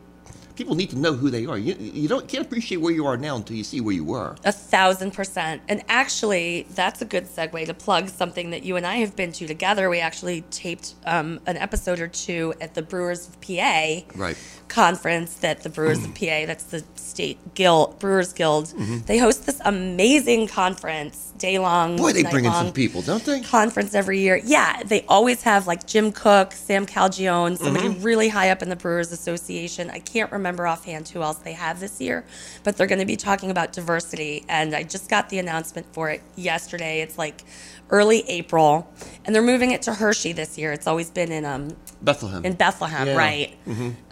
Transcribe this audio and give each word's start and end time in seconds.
people 0.55 0.75
need 0.75 0.91
to 0.91 0.99
know 0.99 1.15
who 1.15 1.31
they 1.31 1.47
are. 1.47 1.57
You, 1.57 1.75
you 1.79 2.07
don't 2.07 2.29
can't 2.29 2.45
appreciate 2.45 2.77
where 2.77 2.93
you 2.93 3.07
are 3.07 3.17
now 3.17 3.37
until 3.37 3.57
you 3.57 3.65
see 3.65 3.81
where 3.81 3.95
you 3.95 4.05
were. 4.05 4.37
A 4.45 4.53
thousand 4.53 5.13
percent. 5.13 5.63
And 5.67 5.83
actually, 5.89 6.67
that's 6.75 7.01
a 7.01 7.07
good 7.07 7.25
segue 7.25 7.65
to 7.65 7.73
plug 7.73 8.11
something 8.11 8.51
that 8.51 8.63
you 8.63 8.77
and 8.77 8.87
I 8.87 8.97
have 8.97 9.17
been 9.17 9.33
to 9.33 9.47
together. 9.47 9.89
We 9.89 10.01
actually 10.01 10.43
taped 10.51 10.95
um, 11.07 11.41
an 11.47 11.57
episode 11.57 11.99
or 11.99 12.09
two 12.09 12.53
at 12.61 12.75
the 12.75 12.83
Brewers 12.83 13.29
of 13.29 13.41
PA 13.41 14.01
Right. 14.15 14.37
Conference 14.71 15.35
that 15.39 15.63
the 15.63 15.69
Brewers 15.69 16.03
of 16.05 16.15
PA, 16.15 16.47
that's 16.47 16.65
the 16.65 16.83
state 16.95 17.39
guild, 17.55 17.99
Brewers 17.99 18.33
Guild, 18.33 18.67
Mm-hmm. 18.69 18.99
they 19.07 19.19
host 19.19 19.45
this 19.45 19.61
amazing 19.65 20.47
conference, 20.47 21.33
day 21.39 21.59
long. 21.59 21.97
Boy, 21.97 22.13
they 22.13 22.23
bring 22.23 22.45
in 22.45 22.53
some 22.53 22.73
people, 22.73 23.03
don't 23.03 23.25
they? 23.25 23.41
Conference 23.41 23.95
every 23.95 24.21
year. 24.21 24.41
Yeah, 24.45 24.83
they 24.85 25.05
always 25.09 25.43
have 25.43 25.67
like 25.67 25.87
Jim 25.87 26.13
Koch, 26.13 26.53
Sam 26.53 26.87
Calagione, 26.87 27.59
somebody 27.59 27.89
Mm-hmm. 27.89 28.03
really 28.03 28.29
high 28.29 28.51
up 28.51 28.63
in 28.63 28.69
the 28.69 28.77
Brewers 28.77 29.11
Association. 29.13 29.91
I 29.91 29.99
can't 29.99 30.31
remember 30.33 30.67
offhand 30.67 31.09
who 31.09 31.21
else 31.23 31.39
they 31.39 31.53
have 31.55 31.81
this 31.81 32.01
year, 32.01 32.25
but 32.63 32.77
they're 32.77 32.87
going 32.87 33.01
to 33.01 33.07
be 33.07 33.17
talking 33.17 33.51
about 33.51 33.73
diversity. 33.73 34.45
And 34.49 34.75
I 34.75 34.85
just 34.85 35.11
got 35.11 35.29
the 35.31 35.39
announcement 35.41 35.87
for 35.93 36.11
it 36.11 36.23
yesterday. 36.37 37.01
It's 37.01 37.19
like 37.19 37.43
early 37.91 38.21
April, 38.29 38.89
and 39.25 39.35
they're 39.35 39.43
moving 39.43 39.71
it 39.73 39.83
to 39.83 39.95
Hershey 39.95 40.33
this 40.33 40.57
year. 40.57 40.73
It's 40.73 40.87
always 40.87 41.11
been 41.11 41.31
in 41.33 41.45
um 41.45 41.77
Bethlehem. 42.03 42.45
in 42.45 42.55
Bethlehem, 42.55 43.07
Yeah. 43.09 43.17
right? 43.17 43.57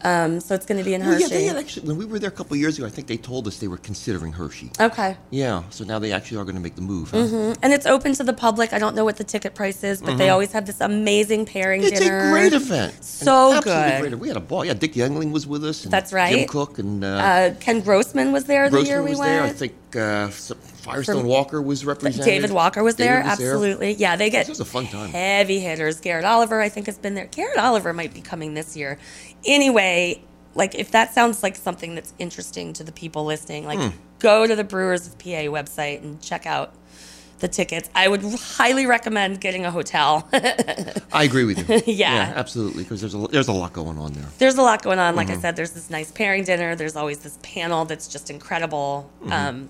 Um, 0.04 0.40
so 0.40 0.54
it's 0.54 0.66
going 0.66 0.78
to 0.78 0.84
be 0.84 0.94
in 0.94 1.00
Well, 1.00 1.12
Hershey. 1.12 1.22
yeah, 1.24 1.28
they 1.28 1.44
had 1.44 1.56
actually, 1.56 1.88
when 1.88 1.96
we 1.96 2.04
were 2.04 2.18
there 2.18 2.28
a 2.28 2.32
couple 2.32 2.56
years 2.56 2.76
ago, 2.78 2.86
I 2.86 2.90
think 2.90 3.06
they 3.08 3.16
told 3.16 3.46
us 3.48 3.58
they 3.58 3.68
were 3.68 3.78
considering 3.78 4.32
Hershey. 4.32 4.70
okay. 4.80 5.16
Yeah, 5.30 5.62
so 5.70 5.84
now 5.84 5.98
they 5.98 6.12
actually 6.12 6.38
are 6.38 6.44
going 6.44 6.56
to 6.56 6.60
make 6.60 6.74
the 6.76 6.82
move. 6.82 7.10
Huh? 7.12 7.54
And 7.62 7.72
it's 7.72 7.86
open 7.86 8.12
to 8.14 8.24
the 8.24 8.32
public. 8.34 8.72
I 8.72 8.78
don't 8.78 8.94
know 8.94 9.04
what 9.04 9.16
the 9.16 9.24
ticket 9.24 9.54
price 9.54 9.82
is, 9.84 10.02
but 10.02 10.18
they 10.18 10.28
always 10.28 10.52
have 10.52 10.66
this 10.66 10.80
amazing 10.80 11.46
pairing 11.46 11.80
Mm-hmm. 11.82 11.92
It's 11.92 12.00
dinner. 12.00 12.28
a 12.28 12.32
great 12.32 12.52
event. 12.52 12.94
An 12.94 13.02
So 13.02 13.52
absolutely 13.54 13.90
good. 13.90 14.00
Great. 14.10 14.18
We 14.18 14.28
had 14.28 14.36
a 14.36 14.40
ball. 14.40 14.64
Yeah, 14.64 14.74
Dick 14.74 14.92
Yuengling 14.94 15.30
was 15.32 15.46
with 15.46 15.64
us. 15.64 15.84
And 15.84 15.92
That's 15.92 16.12
right. 16.12 16.34
Jim 16.34 16.48
Koch 16.48 16.78
and 16.78 17.04
uh, 17.04 17.08
Uh, 17.08 17.54
Ken 17.60 17.80
Grossman 17.80 18.32
was 18.32 18.44
there 18.44 18.68
the 18.68 18.82
year 18.82 19.00
Grossman 19.00 19.04
we 19.04 19.10
was 19.10 19.18
went. 19.20 19.30
there. 19.30 19.42
I 19.44 19.50
think 19.50 19.74
uh, 19.96 20.30
some- 20.30 20.58
Firestone 20.92 21.16
From- 21.20 21.26
Walker 21.28 21.60
was 21.62 21.84
represented. 21.84 22.24
David 22.24 22.50
Walker 22.50 22.82
was 22.82 22.96
there, 22.96 23.16
David 23.18 23.28
was 23.30 23.38
there. 23.38 23.48
absolutely. 23.52 23.92
Yeah, 23.94 24.16
they 24.16 24.30
get 24.30 24.40
This 24.46 24.58
was 24.58 24.60
a 24.60 24.64
fun 24.64 24.86
time. 24.86 25.10
heavy 25.10 25.60
hitters. 25.60 26.00
Garrett 26.00 26.24
Oliver, 26.24 26.60
I 26.60 26.68
think, 26.68 26.86
has 26.86 26.98
been 26.98 27.14
there. 27.14 27.26
Garrett 27.26 27.58
Oliver 27.58 27.92
might 27.92 28.12
be 28.14 28.20
coming 28.20 28.54
this 28.54 28.76
year. 28.76 28.98
Anyway, 29.46 30.22
like 30.54 30.74
if 30.74 30.90
that 30.92 31.14
sounds 31.14 31.42
like 31.42 31.56
something 31.56 31.94
that's 31.94 32.12
interesting 32.18 32.72
to 32.74 32.84
the 32.84 32.92
people 32.92 33.24
listening, 33.24 33.64
like 33.66 33.78
Hmm. 33.78 33.96
go 34.18 34.46
to 34.46 34.56
the 34.56 34.64
Brewers 34.64 35.06
of 35.06 35.18
PA 35.18 35.46
website 35.48 36.02
and 36.02 36.20
check 36.20 36.46
out 36.46 36.74
the 37.40 37.46
tickets. 37.46 37.88
I 37.94 38.08
would 38.08 38.20
highly 38.24 38.84
recommend 38.84 39.40
getting 39.40 39.64
a 39.64 39.70
hotel. 39.70 40.28
I 41.12 41.22
agree 41.22 41.44
with 41.44 41.68
you. 41.68 41.82
Yeah. 41.94 42.32
absolutely, 42.34 42.82
because 42.82 43.00
there's 43.00 43.14
a 43.14 43.18
there's 43.28 43.46
a 43.46 43.52
lot 43.52 43.72
going 43.72 43.96
on 43.96 44.12
there. 44.14 44.24
there's 44.38 44.56
a 44.56 44.62
lot 44.62 44.82
going 44.82 44.98
on. 44.98 45.14
Like 45.14 45.28
Mm-hmm. 45.28 45.38
I 45.38 45.42
said, 45.42 45.54
there's 45.54 45.70
this 45.70 45.88
nice 45.88 46.10
pairing 46.10 46.42
dinner. 46.42 46.74
There's 46.74 46.96
always 46.96 47.18
this 47.18 47.38
panel 47.42 47.84
that's 47.84 48.08
just 48.08 48.28
incredible. 48.28 49.08
Mm-hmm. 49.22 49.32
Um, 49.32 49.68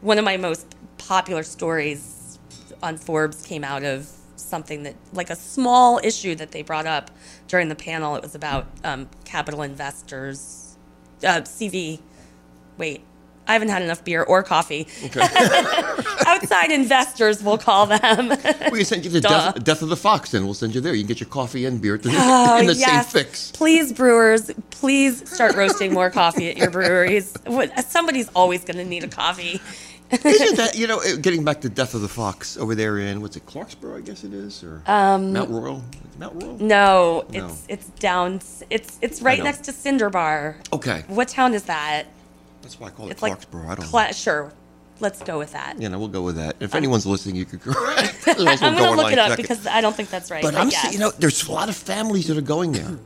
one 0.00 0.18
of 0.18 0.24
my 0.24 0.36
most 0.36 0.66
popular 0.98 1.42
stories 1.42 2.38
on 2.82 2.96
Forbes 2.96 3.44
came 3.46 3.64
out 3.64 3.82
of 3.84 4.08
something 4.36 4.84
that, 4.84 4.94
like 5.12 5.30
a 5.30 5.36
small 5.36 6.00
issue 6.02 6.34
that 6.36 6.52
they 6.52 6.62
brought 6.62 6.86
up 6.86 7.10
during 7.48 7.68
the 7.68 7.74
panel. 7.74 8.16
It 8.16 8.22
was 8.22 8.34
about 8.34 8.66
um, 8.84 9.08
capital 9.24 9.62
investors, 9.62 10.76
uh, 11.22 11.42
CV. 11.42 12.00
Wait. 12.76 13.02
I 13.48 13.54
haven't 13.54 13.70
had 13.70 13.82
enough 13.82 14.04
beer 14.04 14.22
or 14.22 14.42
coffee. 14.42 14.86
Outside 16.26 16.70
investors, 16.70 17.42
we'll 17.42 17.58
call 17.58 17.86
them. 17.86 18.28
We 18.70 18.78
can 18.78 18.84
send 18.84 19.04
you 19.04 19.10
to 19.12 19.20
Duh. 19.20 19.52
Death, 19.52 19.64
Death 19.64 19.82
of 19.82 19.88
the 19.88 19.96
Fox, 19.96 20.34
and 20.34 20.44
we'll 20.44 20.54
send 20.54 20.74
you 20.74 20.80
there. 20.80 20.92
You 20.94 21.00
can 21.02 21.08
get 21.08 21.20
your 21.20 21.28
coffee 21.28 21.64
and 21.64 21.80
beer 21.80 21.96
the, 21.98 22.10
Oh, 22.12 22.58
in 22.58 22.66
the 22.66 22.74
yes. 22.74 23.10
same 23.10 23.24
fix. 23.24 23.50
Please, 23.52 23.92
brewers, 23.92 24.50
please 24.70 25.28
start 25.32 25.56
roasting 25.56 25.92
more 25.94 26.10
coffee 26.10 26.50
at 26.50 26.56
your 26.58 26.70
breweries. 26.70 27.34
Somebody's 27.86 28.28
always 28.36 28.64
going 28.64 28.76
to 28.76 28.84
need 28.84 29.04
a 29.04 29.08
coffee. 29.08 29.60
Isn't 30.10 30.56
that 30.56 30.74
you 30.78 30.86
know? 30.86 31.00
Getting 31.20 31.44
back 31.44 31.60
to 31.62 31.68
Death 31.68 31.94
of 31.94 32.00
the 32.02 32.08
Fox 32.08 32.56
over 32.58 32.74
there 32.74 32.98
in 32.98 33.20
what's 33.20 33.36
it, 33.36 33.46
Clarksboro? 33.46 33.96
I 33.96 34.00
guess 34.02 34.24
it 34.24 34.32
is, 34.34 34.62
or 34.62 34.82
Mount 34.86 35.50
Royal. 35.50 35.82
Mount 36.18 36.42
Royal. 36.42 36.52
Um, 36.56 36.66
No, 36.66 37.24
No. 37.30 37.44
it's 37.46 37.64
it's 37.68 37.86
down. 38.00 38.40
It's 38.70 38.98
it's 39.00 39.22
right 39.22 39.42
next 39.42 39.64
to 39.64 39.72
Cinder 39.72 40.10
Bar. 40.10 40.56
Okay, 40.72 41.04
What 41.08 41.28
town 41.28 41.54
is 41.54 41.64
that? 41.64 42.06
That's 42.68 42.80
why 42.80 42.88
I 42.88 42.90
call 42.90 43.08
it 43.08 43.12
It's 43.12 43.22
like 43.22 43.32
I 43.32 43.74
don't. 43.74 43.92
know. 43.92 44.12
Sure, 44.12 44.52
let's 45.00 45.22
go 45.22 45.38
with 45.38 45.52
that. 45.52 45.80
Yeah, 45.80 45.88
know, 45.88 45.98
we'll 45.98 46.08
go 46.08 46.22
with 46.22 46.36
that. 46.36 46.56
If 46.60 46.74
um, 46.74 46.78
anyone's 46.78 47.06
listening, 47.06 47.36
you 47.36 47.46
could 47.46 47.62
correct. 47.62 48.22
I'm 48.28 48.76
gonna 48.76 48.92
look 48.92 49.10
it 49.10 49.18
up 49.18 49.28
check 49.28 49.36
because 49.38 49.66
I 49.66 49.80
don't 49.80 49.96
think 49.96 50.10
that's 50.10 50.30
right. 50.30 50.42
But 50.42 50.54
I'm, 50.54 50.68
yes. 50.68 50.82
see- 50.82 50.92
you 50.94 50.98
know, 50.98 51.10
there's 51.10 51.48
a 51.48 51.52
lot 51.52 51.70
of 51.70 51.76
families 51.76 52.26
that 52.26 52.36
are 52.36 52.42
going 52.42 52.72
there 52.72 52.98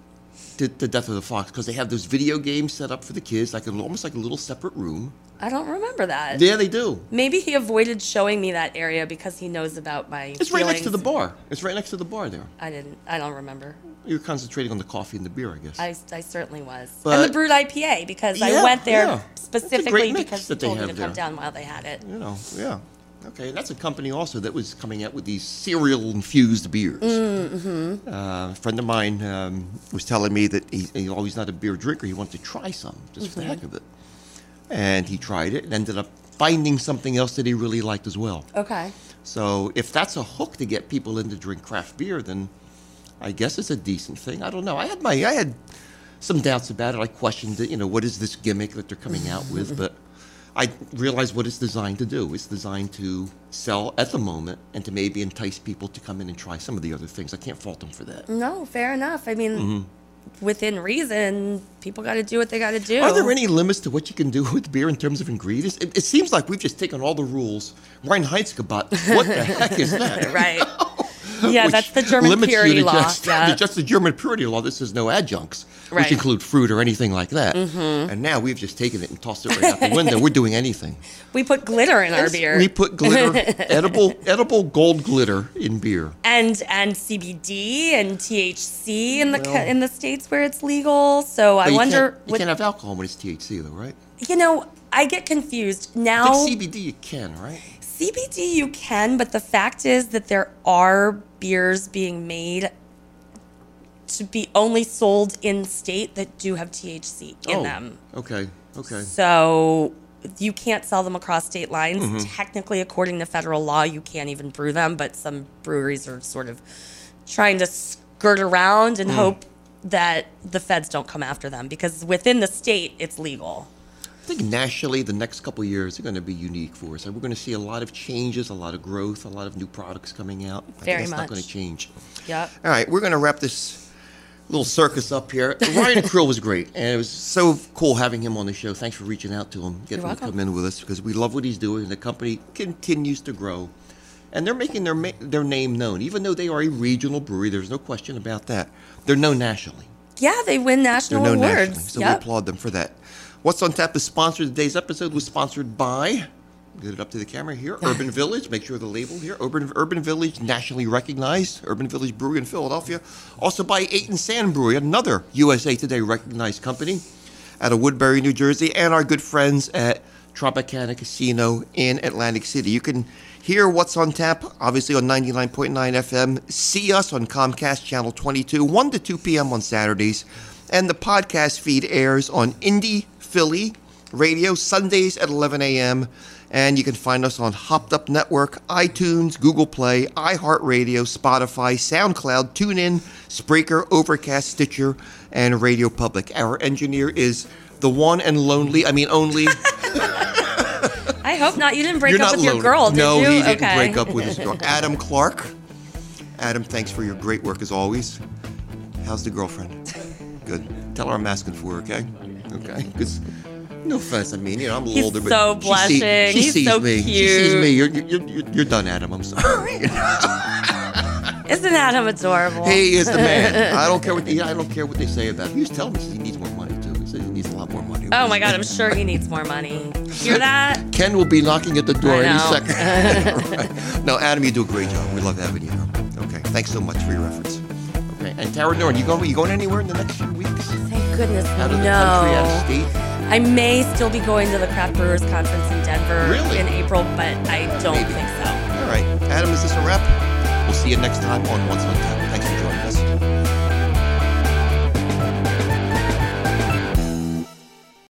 to 0.59 0.69
the 0.69 0.89
Death 0.89 1.09
of 1.09 1.15
the 1.15 1.23
Fox 1.23 1.51
because 1.51 1.67
they 1.67 1.73
have 1.75 1.91
those 1.91 2.07
video 2.07 2.39
games 2.39 2.73
set 2.73 2.91
up 2.91 3.05
for 3.05 3.13
the 3.13 3.21
kids, 3.21 3.55
like 3.55 3.69
a, 3.69 3.71
almost 3.71 4.03
like 4.03 4.15
a 4.15 4.19
little 4.19 4.37
separate 4.37 4.75
room. 4.75 5.13
I 5.43 5.49
don't 5.51 5.69
remember 5.69 6.07
that. 6.07 6.41
Yeah, 6.41 6.55
they 6.55 6.69
do. 6.69 7.01
Maybe 7.11 7.41
he 7.41 7.55
avoided 7.55 8.01
showing 8.01 8.41
me 8.41 8.53
that 8.53 8.77
area 8.77 9.07
because 9.07 9.39
he 9.39 9.49
knows 9.49 9.77
about 9.77 10.09
my. 10.09 10.37
It's 10.41 10.53
right 10.53 10.65
next 10.65 10.83
to 10.83 10.91
the 10.91 10.99
bar. 10.99 11.35
It's 11.51 11.65
right 11.65 11.75
next 11.75 11.91
to 11.91 11.97
the 11.97 12.05
bar 12.05 12.31
there. 12.31 12.47
I 12.61 12.71
didn't. 12.71 12.97
I 13.09 13.19
don't 13.19 13.35
remember. 13.35 13.75
You 14.07 14.19
were 14.19 14.25
concentrating 14.25 14.71
on 14.73 14.79
the 14.79 14.85
coffee 14.85 15.17
and 15.17 15.27
the 15.27 15.31
beer, 15.31 15.53
I 15.55 15.59
guess. 15.59 15.79
I, 15.79 15.95
I 16.17 16.21
certainly 16.21 16.63
was. 16.63 16.91
and 17.05 17.25
the 17.25 17.33
brut 17.33 17.51
IPA 17.51 18.07
because 18.07 18.41
I 18.41 18.63
went 18.63 18.85
there 18.85 19.07
yeah. 19.07 19.21
It's 19.33 19.47
a 19.49 19.51
great 19.51 19.63
specifically 19.63 20.13
because 20.13 20.47
he 20.49 20.55
told 20.55 20.79
me 20.79 20.83
to 20.83 20.89
have 20.89 20.97
come 20.97 21.13
down 21.13 21.37
while 21.37 21.51
they 21.53 21.65
had 21.65 21.85
it. 21.85 22.03
you 22.09 22.19
know, 22.19 22.37
yeah. 22.57 22.79
Okay, 23.27 23.49
and 23.49 23.57
that's 23.57 23.71
a 23.71 23.75
company 23.77 24.11
also 24.11 24.41
that 24.41 24.53
was 24.53 24.75
coming 24.75 25.05
out 25.05 25.15
with 25.15 25.25
these 25.25 25.45
cereal 25.45 26.11
infused 26.11 26.69
beers. 26.73 27.01
Mm-hmm. 27.01 28.09
Uh, 28.09 28.51
a 28.51 28.55
friend 28.57 28.79
of 28.81 28.85
mine 28.85 29.23
um, 29.23 29.69
was 29.93 30.05
telling 30.05 30.33
me 30.33 30.49
that 30.49 30.69
he, 30.75 30.89
he, 30.93 31.09
although 31.09 31.23
he's 31.25 31.37
not 31.37 31.49
a 31.49 31.53
beer 31.53 31.77
drinker, 31.77 32.07
he 32.07 32.13
wanted 32.15 32.33
to 32.33 32.43
try 32.43 32.71
some 32.73 32.97
just 33.13 33.29
for 33.29 33.35
the 33.37 33.43
Mm-hmm. 33.43 33.49
heck 33.51 33.63
of 33.63 33.75
it. 33.75 33.83
And 34.73 35.07
he 35.09 35.19
tried 35.19 35.53
it 35.55 35.65
and 35.65 35.73
ended 35.75 35.99
up 35.99 36.09
finding 36.39 36.79
something 36.79 37.17
else 37.17 37.37
that 37.37 37.47
he 37.47 37.55
really 37.55 37.83
liked 37.83 38.07
as 38.07 38.17
well. 38.17 38.45
Okay. 38.57 38.91
So 39.23 39.71
if 39.75 39.93
that's 39.93 40.17
a 40.17 40.23
hook 40.23 40.57
to 40.57 40.65
get 40.67 40.89
people 40.89 41.19
in 41.19 41.29
to 41.31 41.37
drink 41.37 41.63
craft 41.63 41.97
beer, 41.99 42.23
then 42.23 42.49
I 43.21 43.31
guess 43.33 43.59
it's 43.59 43.71
a 43.71 43.77
decent 43.77 44.19
thing. 44.19 44.43
I 44.43 44.51
don't 44.51 44.65
know. 44.65 44.77
I 44.77 44.87
had 44.87 45.03
my 45.03 45.13
I 45.13 45.33
had 45.35 45.55
some 46.21 46.41
doubts 46.41 46.71
about 46.71 46.95
it. 46.95 47.01
I 47.01 47.07
questioned 47.07 47.61
it. 47.61 47.69
You 47.71 47.77
know, 47.77 47.87
what 47.87 48.03
is 48.03 48.19
this 48.19 48.35
gimmick 48.35 48.71
that 48.73 48.89
they're 48.89 48.97
coming 48.97 49.29
out 49.29 49.45
with? 49.51 49.77
But 49.83 49.93
I 50.55 50.69
realized 50.95 51.35
what 51.37 51.47
it's 51.47 51.59
designed 51.59 51.99
to 51.99 52.07
do. 52.07 52.35
It's 52.35 52.47
designed 52.47 52.93
to 52.95 53.29
sell 53.51 53.95
at 53.97 54.11
the 54.13 54.19
moment 54.19 54.59
and 54.75 54.85
to 54.85 54.91
maybe 54.93 55.23
entice 55.23 55.59
people 55.59 55.89
to 55.89 56.01
come 56.01 56.21
in 56.21 56.29
and 56.29 56.37
try 56.37 56.59
some 56.59 56.77
of 56.77 56.83
the 56.83 56.93
other 56.93 57.07
things. 57.07 57.33
I 57.33 57.39
can't 57.39 57.57
fault 57.57 57.81
them 57.81 57.91
for 57.91 58.05
that. 58.05 58.29
No, 58.29 58.65
fair 58.67 58.93
enough. 58.93 59.29
I 59.29 59.35
mean, 59.35 59.53
Mm-hmm. 59.53 59.83
Within 60.41 60.79
reason, 60.79 61.63
people 61.81 62.03
got 62.05 62.15
to 62.15 62.23
do 62.23 62.39
what 62.39 62.51
they 62.51 62.59
got 62.59 62.73
to 62.73 62.81
do. 62.81 63.01
Are 63.01 63.13
there 63.13 63.31
any 63.31 63.47
limits 63.47 63.81
to 63.81 63.91
what 63.91 64.11
you 64.11 64.17
can 64.17 64.31
do 64.31 64.45
with 64.53 64.71
beer 64.73 64.89
in 64.89 64.97
terms 64.97 65.21
of 65.21 65.29
ingredients? 65.29 65.77
It, 65.79 65.97
it 65.97 66.03
seems 66.03 66.33
like 66.33 66.49
we've 66.49 66.61
just 66.61 66.79
taken 66.79 67.01
all 67.01 67.15
the 67.15 67.25
rules. 67.25 67.75
Ryan 68.05 68.25
Reinheitsgebot. 68.25 69.15
What 69.17 69.27
the 69.27 69.45
heck 69.45 69.79
is 69.79 69.93
that? 69.93 70.33
right? 70.33 70.63
Yeah, 71.53 71.69
that's 71.69 71.91
the 71.91 72.03
German 72.03 72.41
purity 72.43 72.83
law. 72.83 72.93
Just, 73.03 73.27
yeah. 73.27 73.55
just 73.55 73.75
the 73.75 73.83
German 73.83 74.13
purity 74.13 74.47
law. 74.47 74.61
This 74.61 74.81
is 74.81 74.95
no 74.95 75.11
adjuncts, 75.11 75.67
Right. 75.91 76.03
which 76.05 76.13
include 76.13 76.43
fruit 76.43 76.71
or 76.71 76.81
anything 76.81 77.13
like 77.13 77.29
that. 77.31 77.55
Mm-hmm. 77.55 78.11
And 78.11 78.23
now 78.23 78.41
we've 78.41 78.57
just 78.57 78.79
taken 78.79 79.03
it 79.03 79.11
and 79.11 79.21
tossed 79.21 79.45
it 79.47 79.51
right 79.61 79.73
out 79.75 79.81
the 79.81 79.95
window. 79.95 80.19
We're 80.19 80.31
doing 80.31 80.55
anything. 80.55 80.97
we 81.35 81.45
put 81.45 81.65
glitter 81.65 82.03
in 82.03 82.15
our 82.15 82.21
Yes, 82.23 82.33
beer. 82.33 82.57
We 82.59 82.69
put 82.69 82.97
glitter, 82.97 83.55
edible, 83.69 84.15
edible 84.27 84.63
gold 84.63 85.03
glitter 85.05 85.49
in 85.57 85.79
beer. 85.79 86.13
and 86.25 86.63
and 86.69 86.93
CBD 86.95 87.93
and 87.93 88.19
THC 88.19 89.19
in 89.19 89.33
the 89.33 89.41
Well- 89.45 89.67
in 89.67 89.81
the 89.81 89.89
states 89.89 90.31
where 90.31 90.43
it's 90.43 90.63
legal. 90.63 91.23
So 91.23 91.59
I 91.59 91.69
you 91.69 91.75
wonder. 91.77 92.13
can't, 92.13 92.15
you 92.27 92.31
what- 92.33 92.39
can't 92.39 92.49
have 92.49 92.61
alcohol 92.61 92.95
when 92.97 93.05
it's 93.05 93.17
THC, 93.17 93.63
though, 93.63 93.71
right? 93.71 93.95
you 94.29 94.37
know, 94.37 94.67
I 94.93 95.07
get 95.07 95.27
confused 95.27 95.97
now. 95.97 96.29
CBD 96.47 96.77
you 96.81 96.93
can, 97.01 97.35
right? 97.41 97.61
CBD 97.81 98.55
you 98.55 98.69
can, 98.69 99.17
but 99.17 99.33
the 99.33 99.41
fact 99.41 99.85
is 99.85 100.09
that 100.09 100.29
there 100.29 100.51
are 100.65 101.21
beers 101.43 101.89
being 101.89 102.27
made 102.29 102.71
to 104.07 104.25
be 104.25 104.49
only 104.55 104.85
sold 104.85 105.37
in 105.43 105.65
state 105.65 106.15
that 106.15 106.39
do 106.39 106.55
have 106.55 106.71
THC 106.71 107.35
in 107.49 107.57
oh, 107.57 107.63
them. 107.65 107.99
okay, 108.15 108.49
okay. 108.77 109.01
So 109.01 109.93
you 110.39 110.53
can't 110.53 110.85
sell 110.85 111.03
them 111.03 111.17
across 111.17 111.47
state 111.47 111.71
lines. 111.71 112.03
Mm-hmm. 112.05 112.19
Technically, 112.19 112.81
according 112.81 113.19
to 113.19 113.27
federal 113.27 113.65
law, 113.65 113.83
you 113.83 114.01
can't 114.01 114.29
even 114.29 114.51
brew 114.51 114.73
them, 114.73 114.97
but 114.97 115.17
some 115.17 115.47
breweries 115.65 116.07
are 116.07 116.21
sort 116.21 116.49
of 116.49 116.63
trying 117.27 117.59
to 117.59 117.67
skirt 117.67 118.39
around 118.39 118.97
Mm. 118.97 119.01
and 119.01 119.11
hope 119.11 119.45
that 119.83 120.27
the 120.45 120.61
feds 120.61 120.89
don't 120.89 121.09
come 121.09 121.25
after 121.25 121.51
them 121.51 121.67
because 121.67 122.05
within 122.05 122.39
the 122.39 122.47
state 122.47 122.93
it's 123.01 123.19
legal. 123.19 123.67
I 124.23 124.25
think 124.25 124.43
nationally, 124.43 125.03
the 125.03 125.13
next 125.13 125.41
couple 125.41 125.65
of 125.65 125.69
years 125.69 125.99
are 125.99 126.05
going 126.05 126.15
to 126.15 126.21
be 126.21 126.33
unique 126.33 126.77
for 126.77 126.95
us. 126.95 127.07
We're 127.07 127.13
going 127.21 127.33
to 127.33 127.37
see 127.37 127.55
a 127.55 127.59
lot 127.59 127.83
of 127.83 127.93
changes, 127.93 128.51
a 128.51 128.55
lot 128.55 128.73
of 128.73 128.81
growth, 128.81 129.25
a 129.25 129.29
lot 129.29 129.49
of 129.49 129.57
new 129.57 129.67
products 129.67 130.13
coming 130.13 130.47
out. 130.47 130.63
I 130.69 130.71
think 130.73 130.85
Very 130.85 130.99
that's 130.99 131.11
not 131.11 131.29
going 131.29 131.43
to 131.43 131.47
change. 131.47 131.91
Yep. 132.29 132.51
All 132.65 132.71
right, 132.71 132.89
we're 132.89 133.01
going 133.01 133.11
to 133.11 133.19
wrap 133.19 133.41
this 133.41 133.91
little 134.49 134.65
circus 134.65 135.11
up 135.11 135.33
here. 135.33 135.57
Ryan 135.61 136.05
Krill 136.05 136.29
was 136.29 136.39
great, 136.39 136.69
and 136.77 136.95
it 136.95 136.97
was 136.97 137.11
so 137.11 137.59
cool 137.75 137.97
having 137.97 138.23
him 138.23 138.37
on 138.37 138.47
the 138.47 138.53
show. 138.53 138.75
Thanks 138.75 138.97
for 138.97 139.03
reaching 139.03 139.35
out 139.35 139.51
to 139.53 139.63
him, 139.63 139.83
getting 139.89 140.07
him 140.07 140.15
to 140.15 140.21
come 140.21 140.39
in 140.39 140.53
with 140.55 140.67
us 140.67 140.79
because 140.79 141.03
we 141.03 141.15
love 141.15 141.35
what 141.35 141.45
he's 141.45 141.59
doing, 141.59 141.83
and 141.83 141.91
the 141.91 141.97
company 141.97 142.39
continues 142.55 143.21
to 143.23 143.33
grow. 143.33 143.71
And 144.33 144.47
they're 144.47 144.55
making 144.55 144.85
their 144.85 144.95
ma- 144.95 145.11
their 145.19 145.45
name 145.45 145.75
known, 145.75 146.01
even 146.01 146.23
though 146.23 146.33
they 146.33 146.49
are 146.49 146.63
a 146.63 146.69
regional 146.69 147.19
brewery. 147.19 147.51
There's 147.51 147.71
no 147.71 147.79
question 147.79 148.17
about 148.17 148.47
that. 148.47 148.69
They're 149.05 149.17
known 149.17 149.39
nationally. 149.39 149.87
Yeah, 150.19 150.41
they 150.47 150.61
win 150.61 150.85
national 150.85 151.25
They're 151.25 151.35
known 151.35 151.45
awards. 151.45 151.71
nationally, 151.71 151.89
so 151.89 152.01
we 152.01 152.07
applaud 152.07 152.47
them 152.47 152.57
for 152.57 152.71
that. 152.71 152.93
What's 153.43 153.61
on 153.61 153.73
tap 153.73 153.97
is 153.97 154.05
sponsored. 154.05 154.47
Today's 154.47 154.77
episode 154.77 155.13
was 155.13 155.25
sponsored 155.25 155.77
by. 155.77 156.29
Get 156.81 156.95
it 156.95 157.01
up 157.01 157.11
to 157.11 157.19
the 157.19 157.25
camera 157.25 157.57
here. 157.57 157.77
Urban 157.83 158.09
Village. 158.09 158.49
Make 158.49 158.65
sure 158.65 158.79
the 158.79 158.87
label 158.87 159.19
here. 159.19 159.37
Urban 159.41 159.73
Urban 159.75 160.01
Village, 160.01 160.41
nationally 160.41 160.87
recognized. 160.87 161.61
Urban 161.65 161.89
Village 161.89 162.17
Brewery 162.17 162.39
in 162.39 162.45
Philadelphia. 162.45 163.01
Also 163.41 163.65
by 163.65 163.89
Eight 163.91 164.09
and 164.09 164.17
Sand 164.19 164.55
Brewery, 164.55 164.77
another 164.77 165.25
USA 165.33 165.75
Today 165.75 166.01
recognized 166.01 166.63
company 166.63 167.01
out 167.61 167.73
of 167.73 167.81
Woodbury, 167.81 168.21
New 168.21 168.33
Jersey, 168.33 168.73
and 168.77 168.95
our 168.95 169.03
good 169.03 169.21
friends 169.21 169.69
at 169.71 170.03
Tropicana 170.35 170.97
Casino 170.97 171.65
in 171.75 171.99
Atlantic 172.05 172.45
City. 172.45 172.71
You 172.71 172.81
can 172.81 173.05
hear 173.43 173.69
what's 173.69 173.97
on 173.97 174.13
tap, 174.13 174.45
obviously 174.61 174.95
on 174.95 175.09
99.9 175.09 175.73
FM. 175.73 176.49
See 176.49 176.93
us 176.93 177.13
on 177.13 177.27
Comcast 177.27 177.85
Channel 177.85 178.13
22, 178.13 178.65
1 178.65 178.91
to 178.93 179.01
2 179.01 179.19
p.m. 179.19 179.53
on 179.53 179.61
Saturdays. 179.63 180.25
And 180.71 180.89
the 180.89 180.95
podcast 180.95 181.59
feed 181.59 181.85
airs 181.91 182.31
on 182.31 182.53
Indie 182.53 183.05
Philly 183.33 183.73
Radio 184.13 184.55
Sundays 184.55 185.17
at 185.17 185.31
11 185.31 185.63
a.m. 185.63 186.07
And 186.51 186.77
you 186.77 186.85
can 186.85 186.95
find 186.95 187.25
us 187.25 187.41
on 187.41 187.55
Hopped 187.55 187.95
Up 187.95 188.11
Network, 188.11 188.61
iTunes, 188.67 189.41
Google 189.41 189.67
Play, 189.67 190.05
iHeartRadio, 190.09 191.07
Spotify, 191.09 191.77
SoundCloud, 191.77 192.53
TuneIn, 192.53 192.99
Spreaker, 193.31 193.87
Overcast, 193.91 194.51
Stitcher, 194.51 194.99
and 195.33 195.63
Radio 195.63 195.89
Public. 195.89 196.31
Our 196.35 196.61
engineer 196.63 197.09
is 197.09 197.49
the 197.81 197.89
one 197.89 198.21
and 198.21 198.39
lonely, 198.39 198.85
I 198.85 198.93
mean, 198.93 199.09
only. 199.09 199.47
I 201.25 201.37
hope 201.41 201.57
not. 201.57 201.75
You 201.75 201.83
didn't 201.83 202.01
break 202.01 202.13
You're 202.13 202.23
up 202.23 202.37
with 202.37 202.45
your 202.45 202.61
girl, 202.61 202.91
did 202.91 202.99
no, 202.99 203.21
you? 203.21 203.31
he 203.31 203.43
didn't 203.43 203.63
okay. 203.63 203.77
break 203.77 203.97
up 203.97 204.13
with 204.13 204.27
his 204.27 204.39
girl. 204.39 204.59
Adam 204.63 204.95
Clark. 204.95 205.47
Adam, 206.39 206.63
thanks 206.63 206.91
for 206.91 207.03
your 207.03 207.15
great 207.15 207.43
work 207.45 207.63
as 207.63 207.73
always. 207.73 208.21
How's 209.07 209.25
the 209.25 209.31
girlfriend? 209.31 209.95
Good. 210.45 210.69
Tell 210.95 211.09
her 211.09 211.15
I'm 211.15 211.27
asking 211.27 211.55
for 211.55 211.77
her, 211.77 211.79
okay? 211.79 212.05
Okay, 212.57 212.83
because 212.93 213.21
no 213.85 213.97
offense, 213.97 214.33
I 214.33 214.37
mean, 214.37 214.61
you 214.61 214.69
know, 214.69 214.77
I'm 214.77 214.85
a 214.85 214.87
He's 214.87 215.05
little 215.05 215.19
older, 215.19 215.21
but 215.21 215.31
so 215.31 215.55
she 215.55 215.61
see- 215.61 216.01
blushing. 216.01 216.33
She, 216.33 216.41
He's 216.43 216.53
sees 216.53 216.69
so 216.69 216.81
me. 216.81 217.03
She 217.03 217.29
sees 217.29 217.55
me. 217.57 217.71
You're, 217.71 217.89
you're, 217.89 218.23
you're, 218.23 218.49
you're 218.51 218.65
done, 218.65 218.87
Adam. 218.87 219.13
I'm 219.13 219.25
sorry. 219.25 219.73
Isn't 221.53 221.75
Adam 221.75 222.07
adorable? 222.07 222.67
he 222.67 222.95
is 222.97 223.07
the 223.07 223.17
man. 223.17 223.75
I 223.77 223.87
don't 223.87 224.03
care 224.03 224.15
what 224.15 224.25
they, 224.25 224.41
I 224.41 224.55
don't 224.55 224.71
care 224.71 224.87
what 224.87 224.97
they 224.97 225.07
say 225.07 225.29
about 225.29 225.49
him. 225.49 225.59
He's 225.59 225.69
telling 225.69 225.93
me 225.93 226.01
he 226.01 226.19
needs 226.19 226.39
more 226.39 226.49
money 226.51 226.75
too. 226.83 226.95
He 227.01 227.07
said 227.07 227.21
he 227.21 227.29
needs 227.31 227.51
a 227.53 227.57
lot 227.57 227.71
more 227.71 227.83
money. 227.83 228.09
Oh 228.13 228.27
my 228.29 228.39
God, 228.39 228.55
I'm 228.55 228.63
sure 228.63 228.95
he 228.95 229.05
needs 229.05 229.29
more 229.29 229.45
money. 229.45 229.93
Hear 230.13 230.39
that? 230.39 230.83
Ken 230.93 231.17
will 231.17 231.25
be 231.27 231.43
knocking 231.43 231.77
at 231.77 231.87
the 231.87 231.95
door 231.95 232.23
any 232.23 232.39
second. 232.39 233.51
Right. 233.51 234.05
No, 234.05 234.19
Adam, 234.19 234.45
you 234.45 234.51
do 234.53 234.63
a 234.63 234.67
great 234.67 234.89
job. 234.89 235.15
We 235.15 235.21
love 235.21 235.37
having 235.39 235.63
you. 235.65 235.73
Okay, 236.25 236.39
thanks 236.51 236.71
so 236.71 236.81
much 236.81 236.97
for 237.03 237.13
your 237.13 237.27
efforts. 237.27 237.61
Okay, 238.21 238.35
and 238.39 238.55
Tara 238.55 238.75
Nurin, 238.75 238.97
you 238.99 239.05
going? 239.05 239.29
You 239.29 239.35
going 239.35 239.51
anywhere 239.51 239.81
in 239.81 239.89
the 239.89 239.95
next 239.95 240.17
few 240.17 240.33
weeks? 240.33 240.71
Goodness, 241.17 241.47
Out 241.47 241.71
of 241.71 241.79
the 241.79 241.85
no. 241.85 241.93
country, 241.93 242.35
out 242.37 242.47
of 242.47 242.65
state? 242.65 242.97
I 243.31 243.39
may 243.39 243.83
still 243.95 244.11
be 244.11 244.21
going 244.21 244.51
to 244.51 244.59
the 244.59 244.67
Craft 244.69 244.95
Brewers 244.95 245.21
Conference 245.23 245.71
in 245.73 245.83
Denver 245.85 246.27
Really? 246.31 246.59
in 246.59 246.69
April, 246.69 247.03
but 247.17 247.37
I 247.49 247.67
don't 247.83 247.95
Maybe. 247.95 248.13
think 248.13 248.29
so. 248.29 248.49
All 248.51 248.89
right, 248.89 249.05
Adam, 249.31 249.51
is 249.51 249.63
this 249.63 249.73
a 249.73 249.81
wrap? 249.87 250.01
We'll 250.67 250.75
see 250.75 250.91
you 250.91 250.97
next 250.97 251.21
time 251.23 251.45
on 251.47 251.69
What's 251.69 251.85
on 251.85 251.95
Tap. 251.95 252.22